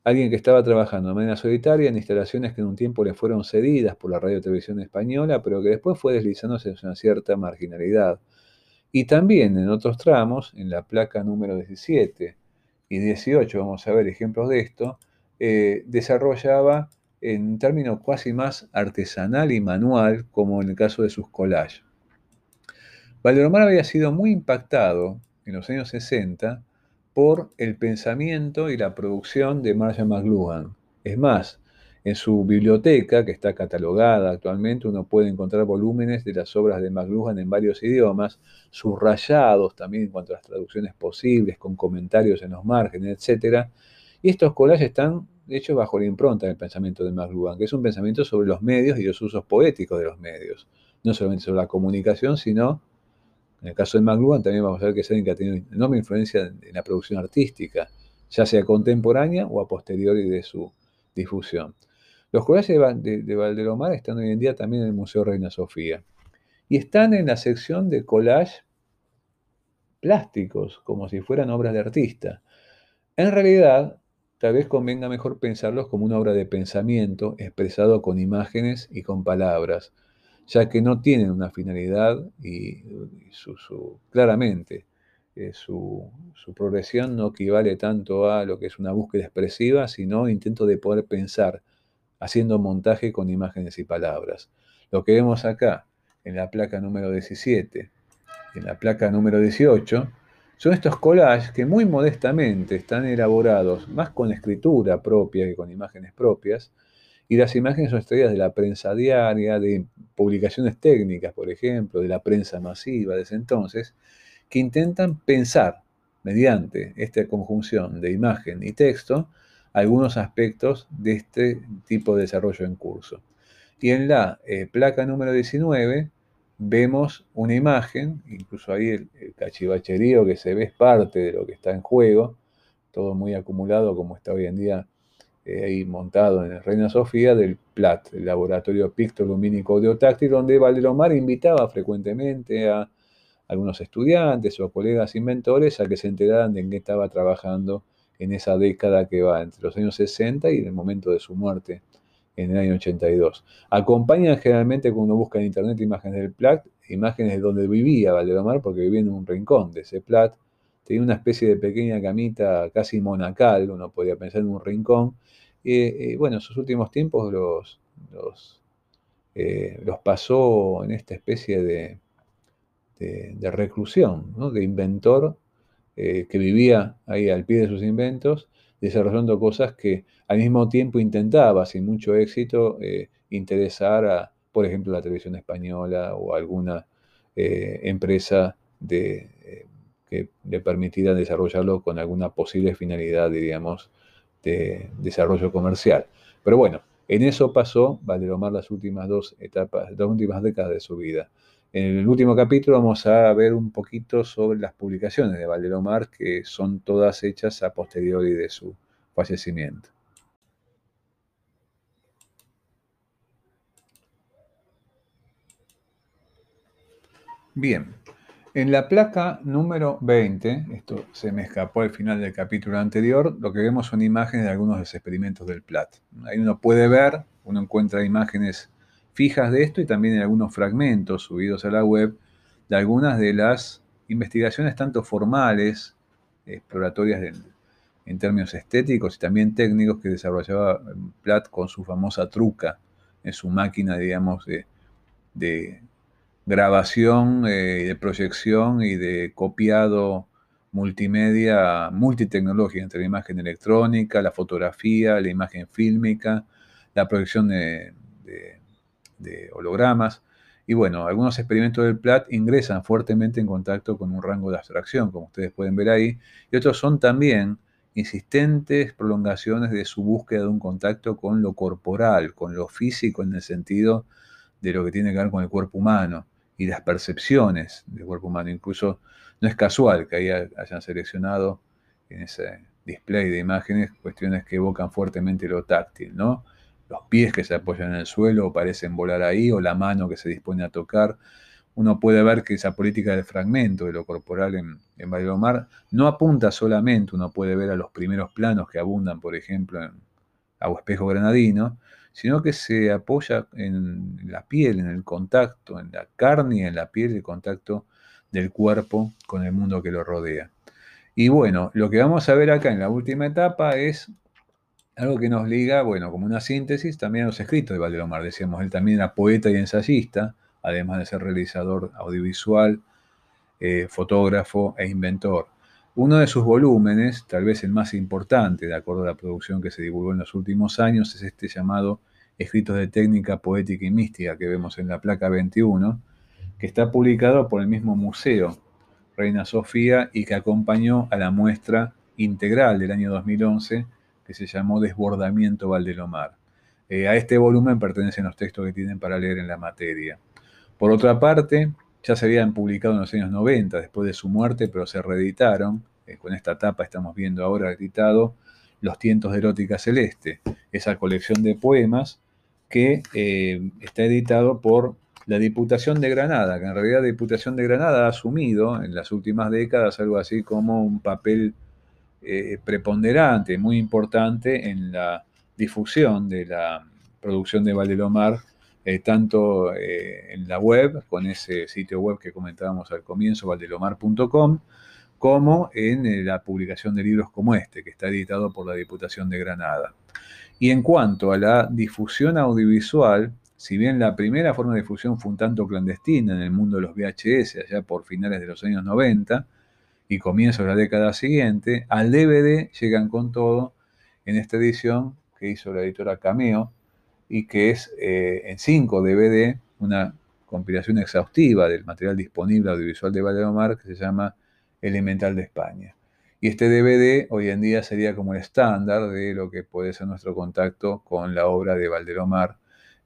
[0.04, 3.44] alguien que estaba trabajando de manera solitaria en instalaciones que en un tiempo le fueron
[3.44, 8.20] cedidas por la radio televisión española, pero que después fue deslizándose en una cierta marginalidad.
[8.92, 12.36] Y también en otros tramos, en la placa número 17
[12.88, 14.98] y 18, vamos a ver ejemplos de esto,
[15.40, 21.10] eh, desarrollaba en un término casi más artesanal y manual, como en el caso de
[21.10, 21.82] sus collages.
[23.22, 26.62] Valderomar había sido muy impactado en los años 60
[27.12, 30.76] por el pensamiento y la producción de Marshall McLuhan.
[31.04, 31.60] Es más,
[32.02, 36.90] en su biblioteca, que está catalogada actualmente, uno puede encontrar volúmenes de las obras de
[36.90, 42.52] McLuhan en varios idiomas, subrayados también en cuanto a las traducciones posibles, con comentarios en
[42.52, 43.68] los márgenes, etc.
[44.22, 47.72] Y estos collages están de hecho, bajo la impronta del pensamiento de McLuhan, que es
[47.72, 50.68] un pensamiento sobre los medios y los usos poéticos de los medios.
[51.02, 52.80] No solamente sobre la comunicación, sino,
[53.60, 56.42] en el caso de McLuhan, también vamos a ver que que ha tenido enorme influencia
[56.42, 57.88] en la producción artística,
[58.30, 60.72] ya sea contemporánea o a posteriori de su
[61.16, 61.74] difusión.
[62.30, 66.04] Los collages de, de, Valdelomar están hoy en día también en el Museo Reina Sofía.
[66.68, 68.62] Y están en la sección de collage
[69.98, 72.40] plásticos, como si fueran obras de artista.
[73.16, 73.99] En realidad,
[74.40, 79.22] Tal vez convenga mejor pensarlos como una obra de pensamiento expresado con imágenes y con
[79.22, 79.92] palabras,
[80.46, 82.82] ya que no tienen una finalidad y,
[83.32, 84.86] su, claramente
[85.36, 90.26] eh, su, su, progresión no equivale tanto a lo que es una búsqueda expresiva, sino
[90.26, 91.60] intento de poder pensar
[92.18, 94.48] haciendo montaje con imágenes y palabras.
[94.90, 95.84] Lo que vemos acá
[96.24, 97.90] en la placa número 17,
[98.54, 100.10] en la placa número 18,
[100.60, 106.12] son estos collages que muy modestamente están elaborados más con escritura propia que con imágenes
[106.12, 106.70] propias,
[107.28, 112.08] y las imágenes son extraídas de la prensa diaria, de publicaciones técnicas, por ejemplo, de
[112.08, 113.94] la prensa masiva de ese entonces,
[114.50, 115.80] que intentan pensar
[116.24, 119.30] mediante esta conjunción de imagen y texto
[119.72, 123.22] algunos aspectos de este tipo de desarrollo en curso.
[123.80, 126.10] Y en la eh, placa número 19
[126.62, 131.52] vemos una imagen, incluso ahí el, cachivacherío que se ve es parte de lo que
[131.52, 132.36] está en juego,
[132.92, 134.86] todo muy acumulado como está hoy en día
[135.46, 141.12] eh, ahí montado en el Reina Sofía del PLAT, el Laboratorio Pictolumínico Audiotáctil, donde Valdelomar
[141.12, 142.90] invitaba frecuentemente a
[143.48, 147.84] algunos estudiantes o colegas inventores a que se enteraran de en qué estaba trabajando
[148.18, 151.80] en esa década que va entre los años 60 y el momento de su muerte
[152.44, 153.44] en el año 82.
[153.70, 158.60] Acompañan generalmente cuando uno busca en internet imágenes del Plat, imágenes de donde vivía Valdelomar,
[158.60, 160.34] porque vivía en un rincón de ese Plat.
[160.84, 165.14] Tenía una especie de pequeña camita casi monacal, uno podía pensar en un rincón.
[165.62, 167.80] Y, bueno, en sus últimos tiempos los,
[168.12, 168.62] los,
[169.34, 171.98] eh, los pasó en esta especie de,
[172.98, 175.36] de, reclusión, de inventor
[175.96, 178.48] eh, que vivía ahí al pie de sus inventos
[178.80, 184.92] desarrollando cosas que al mismo tiempo intentaba, sin mucho éxito, eh, interesar a, por ejemplo,
[184.92, 186.86] la televisión española o alguna
[187.36, 189.66] eh, empresa de, eh,
[190.08, 193.90] que le permitiera desarrollarlo con alguna posible finalidad, diríamos,
[194.42, 196.06] de desarrollo comercial.
[196.42, 200.96] Pero bueno, en eso pasó Valderomar las últimas dos etapas, las últimas décadas de su
[200.96, 201.28] vida.
[201.72, 206.42] En el último capítulo vamos a ver un poquito sobre las publicaciones de Valdelomar, que
[206.44, 208.74] son todas hechas a posteriori de su
[209.14, 209.88] fallecimiento.
[217.54, 217.94] Bien,
[218.54, 223.52] en la placa número 20, esto se me escapó al final del capítulo anterior, lo
[223.52, 225.96] que vemos son imágenes de algunos de los experimentos del PLAT.
[226.24, 228.70] Ahí uno puede ver, uno encuentra imágenes
[229.20, 232.16] fijas de esto y también en algunos fragmentos subidos a la web
[232.70, 235.94] de algunas de las investigaciones tanto formales,
[236.46, 237.36] exploratorias
[238.06, 240.80] en términos estéticos y también técnicos que desarrollaba
[241.22, 242.78] Platt con su famosa truca
[243.22, 244.46] en su máquina, digamos,
[245.34, 245.82] de,
[246.46, 250.28] grabación, eh, de proyección y de copiado
[250.72, 256.46] multimedia, multitecnológica entre la imagen electrónica, la fotografía, la imagen fílmica,
[256.94, 257.92] la proyección de
[258.30, 258.59] de
[259.52, 260.22] hologramas.
[260.66, 265.10] Y bueno, algunos experimentos del PLAT ingresan fuertemente en contacto con un rango de abstracción,
[265.10, 266.18] como ustedes pueden ver ahí,
[266.50, 267.58] y otros son también
[267.94, 273.34] insistentes prolongaciones de su búsqueda de un contacto con lo corporal, con lo físico en
[273.34, 274.06] el sentido
[274.60, 278.28] de lo que tiene que ver con el cuerpo humano y las percepciones del cuerpo
[278.28, 278.50] humano.
[278.50, 279.00] Incluso
[279.40, 281.60] no es casual que ahí hayan seleccionado
[282.08, 286.44] en ese display de imágenes cuestiones que evocan fuertemente lo táctil, ¿no?
[286.90, 290.08] Los pies que se apoyan en el suelo o parecen volar ahí, o la mano
[290.08, 291.16] que se dispone a tocar.
[291.76, 296.08] Uno puede ver que esa política del fragmento de lo corporal en, en Mar no
[296.08, 299.92] apunta solamente, uno puede ver a los primeros planos que abundan, por ejemplo, en
[300.58, 301.78] Agua Espejo Granadino,
[302.12, 306.74] sino que se apoya en la piel, en el contacto, en la carne y en
[306.74, 307.86] la piel, el contacto
[308.32, 310.50] del cuerpo con el mundo que lo rodea.
[311.14, 314.10] Y bueno, lo que vamos a ver acá en la última etapa es
[314.96, 318.22] algo que nos liga, bueno, como una síntesis también a los escritos de Valdelomar.
[318.22, 322.80] Decíamos, él también era poeta y ensayista, además de ser realizador audiovisual,
[323.60, 325.48] eh, fotógrafo e inventor.
[325.94, 329.70] Uno de sus volúmenes, tal vez el más importante, de acuerdo a la producción que
[329.70, 332.00] se divulgó en los últimos años, es este llamado
[332.38, 336.00] Escritos de Técnica Poética y Mística que vemos en la placa 21,
[336.58, 338.56] que está publicado por el mismo museo
[339.16, 343.86] Reina Sofía y que acompañó a la muestra integral del año 2011
[344.30, 346.36] que se llamó Desbordamiento Valdelomar.
[346.88, 350.20] Eh, a este volumen pertenecen los textos que tienen para leer en la materia.
[350.78, 351.72] Por otra parte,
[352.04, 355.82] ya se habían publicado en los años 90, después de su muerte, pero se reeditaron.
[356.06, 358.36] Eh, con esta tapa estamos viendo ahora editado
[358.80, 360.38] Los tientos de erótica celeste,
[360.70, 362.20] esa colección de poemas
[362.68, 364.94] que eh, está editado por
[365.26, 369.10] la Diputación de Granada, que en realidad la Diputación de Granada ha asumido en las
[369.10, 371.54] últimas décadas algo así como un papel
[372.22, 375.24] eh, preponderante, muy importante en la
[375.56, 376.86] difusión de la
[377.20, 378.38] producción de Valdelomar,
[378.84, 384.58] eh, tanto eh, en la web, con ese sitio web que comentábamos al comienzo, valdelomar.com,
[385.18, 389.38] como en la publicación de libros como este, que está editado por la Diputación de
[389.38, 389.94] Granada.
[390.58, 395.32] Y en cuanto a la difusión audiovisual, si bien la primera forma de difusión fue
[395.32, 398.84] un tanto clandestina en el mundo de los VHS, allá por finales de los años
[398.84, 399.46] 90
[400.10, 403.74] y comienzos de la década siguiente, al DVD llegan con todo
[404.24, 406.72] en esta edición que hizo la editora Cameo
[407.28, 410.12] y que es eh, en 5 DVD una
[410.46, 414.34] compilación exhaustiva del material disponible audiovisual de Valdemar que se llama
[414.82, 415.94] Elemental de España.
[416.40, 420.08] Y este DVD hoy en día sería como el estándar de lo que puede ser
[420.08, 422.56] nuestro contacto con la obra de Valdelomar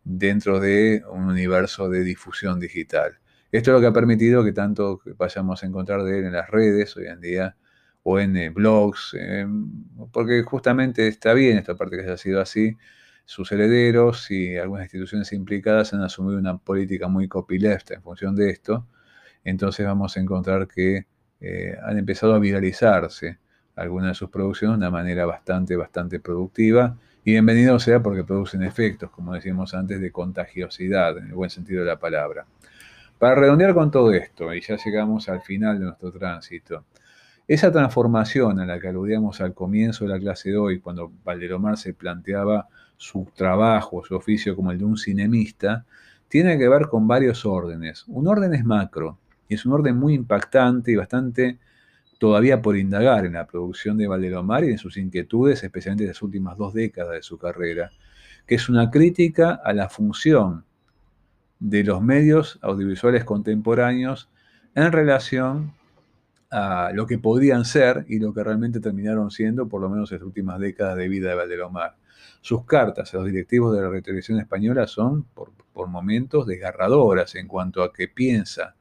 [0.05, 3.19] dentro de un universo de difusión digital.
[3.55, 6.51] Esto es lo que ha permitido que tanto vayamos a encontrar de él en las
[6.51, 7.57] redes hoy en día
[8.03, 9.17] o en eh, blogs,
[10.13, 12.77] porque justamente está bien esta parte que haya sido así.
[13.25, 18.51] Sus herederos y algunas instituciones implicadas han asumido una política muy copyleft en función de
[18.51, 18.89] esto.
[19.45, 21.07] Entonces vamos a encontrar que
[21.41, 23.39] eh, han empezado a viralizarse
[23.77, 28.65] algunas de sus producciones de una manera bastante, bastante productiva y bienvenido sea porque producen
[28.65, 32.47] efectos, como decíamos antes, de contagiosidad, en el buen sentido de la palabra.
[33.25, 36.85] Para redondear con todo esto, y ya llegamos al final de nuestro tránsito,
[37.49, 41.79] esa transformación a la que aludíamos al comienzo de la clase de hoy, cuando Valderomar
[41.79, 42.69] se planteaba
[42.99, 45.87] su trabajo, su oficio como el de un cinemista,
[46.29, 48.05] tiene que ver con varios órdenes.
[48.09, 49.19] Un orden es macro,
[49.49, 51.59] y es un orden muy impactante y bastante
[52.19, 56.21] todavía por indagar en la producción de Valdelomar y en sus inquietudes, especialmente en las
[56.21, 57.91] últimas dos décadas de su carrera,
[58.47, 60.67] que es una crítica a la función
[61.59, 64.29] de los medios audiovisuales contemporáneos
[64.75, 65.73] en relación
[66.51, 70.19] a lo que podrían ser y lo que realmente terminaron siendo, por lo menos en
[70.19, 71.97] las últimas décadas de vida de Valdelomar.
[72.41, 77.49] Sus cartas a los directivos de la televisión española son, por, por momentos, desgarradoras en
[77.49, 78.77] cuanto a qué piensa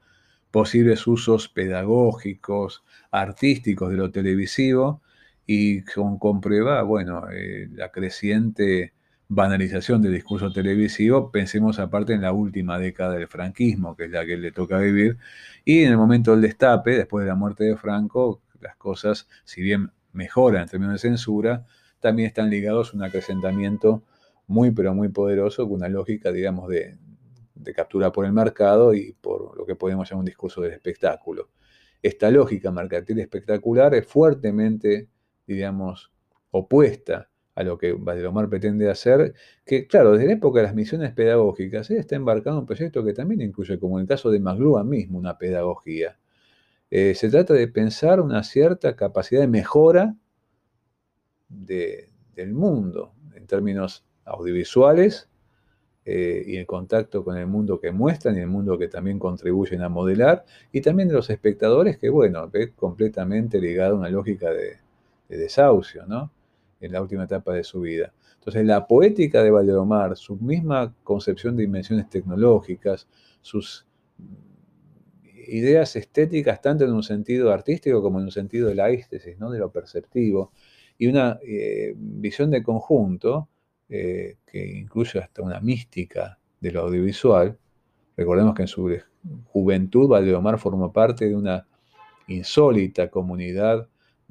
[0.53, 5.01] posibles usos pedagógicos, artísticos de lo televisivo
[5.47, 8.93] y con, comprueba, bueno, eh, la creciente
[9.28, 14.26] banalización del discurso televisivo, pensemos aparte en la última década del franquismo, que es la
[14.26, 15.17] que le toca vivir,
[15.65, 19.61] y en el momento del destape, después de la muerte de Franco, las cosas, si
[19.61, 21.65] bien mejoran en términos de censura,
[21.99, 24.03] también están ligados a un acrecentamiento
[24.47, 26.97] muy, pero muy poderoso, con una lógica, digamos, de,
[27.55, 31.49] de captura por el mercado y por lo que podemos llamar un discurso del espectáculo.
[32.01, 35.07] Esta lógica mercantil espectacular es fuertemente,
[35.47, 36.11] digamos,
[36.51, 39.34] opuesta a lo que Valdelomar pretende hacer,
[39.66, 43.04] que claro, desde la época de las misiones pedagógicas, él está embarcado en un proyecto
[43.04, 46.18] que también incluye, como en el caso de McLuhan mismo, una pedagogía.
[46.89, 50.16] Eh, se trata de pensar una cierta capacidad de mejora
[51.49, 55.30] del mundo en términos audiovisuales
[56.06, 59.82] eh, y el contacto con el mundo que muestran y el mundo que también contribuyen
[59.84, 64.51] a modelar, y también de los espectadores que, bueno, ve completamente ligado a una lógica
[64.51, 64.78] de,
[65.30, 66.32] desahucio, ¿no?
[66.84, 68.14] En la última etapa de su vida.
[68.36, 73.08] Entonces, la poética de Valderomar, su misma concepción de dimensiones tecnológicas,
[73.42, 73.86] sus
[75.48, 79.50] ideas estéticas, tanto en un sentido artístico como en un sentido de la éstesis, ¿no?
[79.50, 80.52] de lo perceptivo,
[80.98, 83.48] y una eh, visión de conjunto
[83.88, 87.58] eh, que incluye hasta una mística de lo audiovisual.
[88.18, 88.98] Recordemos que en su
[89.46, 91.66] juventud Valdemar formó parte de una
[92.28, 93.88] insólita comunidad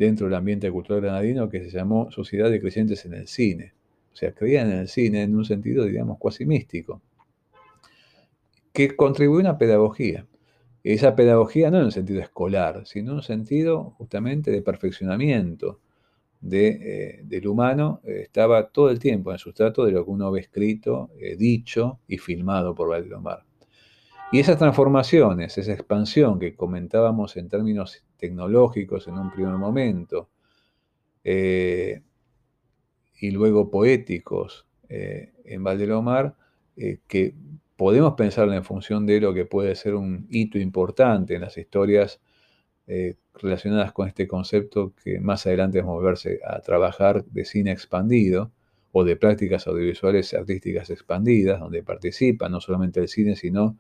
[0.07, 3.73] dentro del ambiente cultural granadino que se llamó Sociedad de Creyentes en el Cine.
[4.13, 7.01] O sea, creían en el cine en un sentido, digamos, cuasi místico,
[8.73, 10.27] que contribuyó a una pedagogía.
[10.85, 15.79] Esa pedagogía no en un sentido escolar, sino en un sentido justamente de perfeccionamiento,
[16.41, 20.41] de, eh, del humano estaba todo el tiempo en sustrato de lo que uno ve
[20.41, 23.45] escrito, eh, dicho y filmado por Valdemar.
[24.33, 30.31] Y esas transformaciones, esa expansión que comentábamos en términos tecnológicos en un primer momento,
[31.23, 32.01] y
[33.31, 36.35] luego poéticos en Valdelomar,
[37.07, 37.35] que
[37.77, 42.21] podemos pensarla en función de lo que puede ser un hito importante en las historias
[42.87, 48.51] eh, relacionadas con este concepto que más adelante vamos a a trabajar de cine expandido
[48.93, 53.77] o de prácticas audiovisuales artísticas expandidas, donde participa no solamente el cine, sino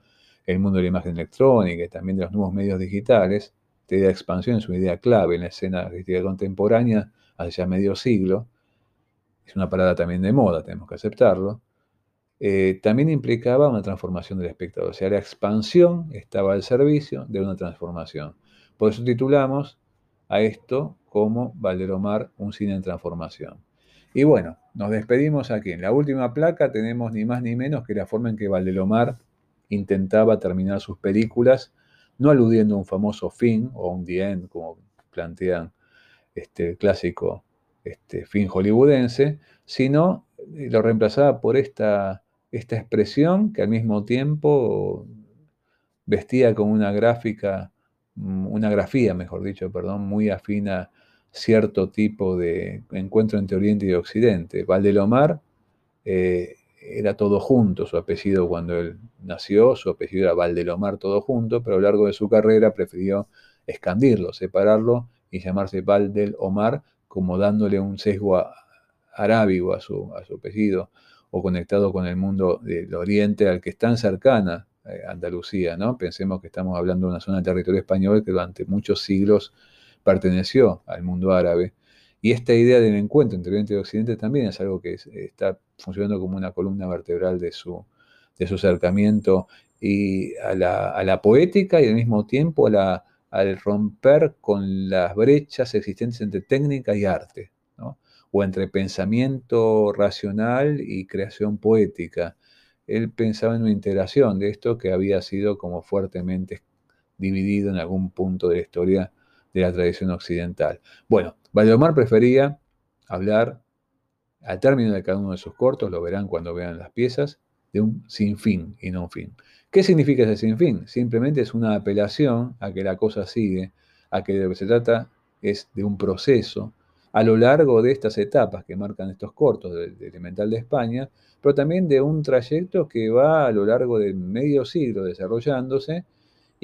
[0.46, 3.54] el mundo de la imagen electrónica y también de los nuevos medios digitales.
[3.82, 7.66] Esta idea de expansión es una idea clave en la escena artística contemporánea hace ya
[7.66, 8.48] medio siglo.
[9.44, 11.60] Es una parada también de moda, tenemos que aceptarlo.
[12.38, 14.90] Eh, también implicaba una transformación del espectador.
[14.90, 18.34] O sea, la expansión estaba al servicio de una transformación.
[18.76, 19.78] Por eso titulamos
[20.28, 23.58] a esto como Valderomar, un cine en transformación.
[24.14, 25.72] Y bueno, nos despedimos aquí.
[25.72, 29.18] En la última placa tenemos ni más ni menos que la forma en que Valdelomar
[29.68, 31.72] intentaba terminar sus películas,
[32.18, 34.78] no aludiendo a un famoso fin o un the end, como
[35.10, 35.72] plantean
[36.34, 37.44] este, clásico
[37.84, 45.06] este, fin hollywoodense, sino eh, lo reemplazaba por esta, esta expresión que al mismo tiempo
[46.06, 47.72] vestía como una gráfica
[48.14, 50.90] Mm, una grafía, mejor dicho, perdón, muy afina
[51.30, 54.64] cierto tipo de encuentro entre Oriente y Occidente.
[54.64, 55.40] Valdelomar
[56.04, 61.62] eh, era todo junto, su apellido cuando él nació, su apellido era Valdelomar todo junto,
[61.62, 63.28] pero a lo largo de su carrera prefirió
[63.66, 68.44] escandirlo, separarlo y llamarse Valdelomar como dándole un sesgo
[69.14, 70.90] arábigo a su, a su apellido
[71.30, 75.96] o conectado con el mundo del Oriente al que es tan cercana eh, Andalucía, ¿no?
[75.96, 79.52] Pensemos que estamos hablando de una zona de territorio español que durante muchos siglos
[80.02, 81.72] perteneció al mundo árabe.
[82.22, 86.18] Y esta idea del encuentro entre Oriente y Occidente también es algo que está funcionando
[86.18, 87.84] como una columna vertebral de su,
[88.38, 89.48] de su acercamiento
[89.80, 96.20] y a la, poética y al mismo tiempo a al romper con las brechas existentes
[96.20, 97.50] entre técnica y arte,
[98.30, 102.36] o entre pensamiento racional y creación poética
[102.86, 106.62] él pensaba en una integración de esto que había sido como fuertemente
[107.16, 109.12] dividido en algún punto de la historia
[109.54, 110.80] de la tradición occidental.
[111.08, 112.58] Bueno, Valdemar prefería
[113.06, 113.62] hablar
[114.42, 117.38] al término de cada uno de sus cortos, lo verán cuando vean las piezas,
[117.72, 119.34] de un sinfín y no un fin.
[119.70, 120.86] ¿Qué significa ese sinfín?
[120.86, 123.72] Simplemente es una apelación a que la cosa sigue,
[124.10, 125.08] a que de lo que se trata
[125.40, 126.72] es de un proceso
[127.12, 131.54] a lo largo de estas etapas que marcan estos cortos del Elemental de España, pero
[131.54, 136.04] también de un trayecto que va a lo largo de medio siglo desarrollándose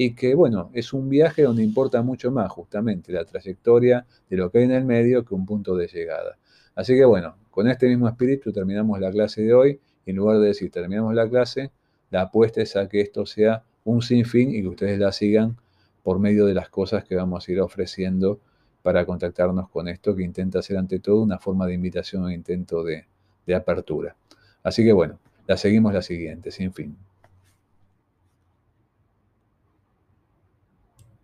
[0.01, 4.49] y que, bueno, es un viaje donde importa mucho más justamente la trayectoria de lo
[4.49, 6.39] que hay en el medio que un punto de llegada.
[6.77, 10.47] Así que, bueno, con este mismo espíritu terminamos la clase de hoy en lugar de
[10.47, 11.73] decir terminamos la clase,
[12.11, 15.57] la apuesta es a que esto sea un sinfín y que ustedes la sigan
[16.05, 18.39] por medio de las cosas que vamos a ir ofreciendo
[18.85, 22.85] para contactarnos con esto que intenta ser ante todo una forma de invitación o intento
[22.85, 23.05] de
[23.53, 24.15] apertura.
[24.63, 25.19] Así que bueno,
[25.49, 26.97] la seguimos la siguiente, sin fin.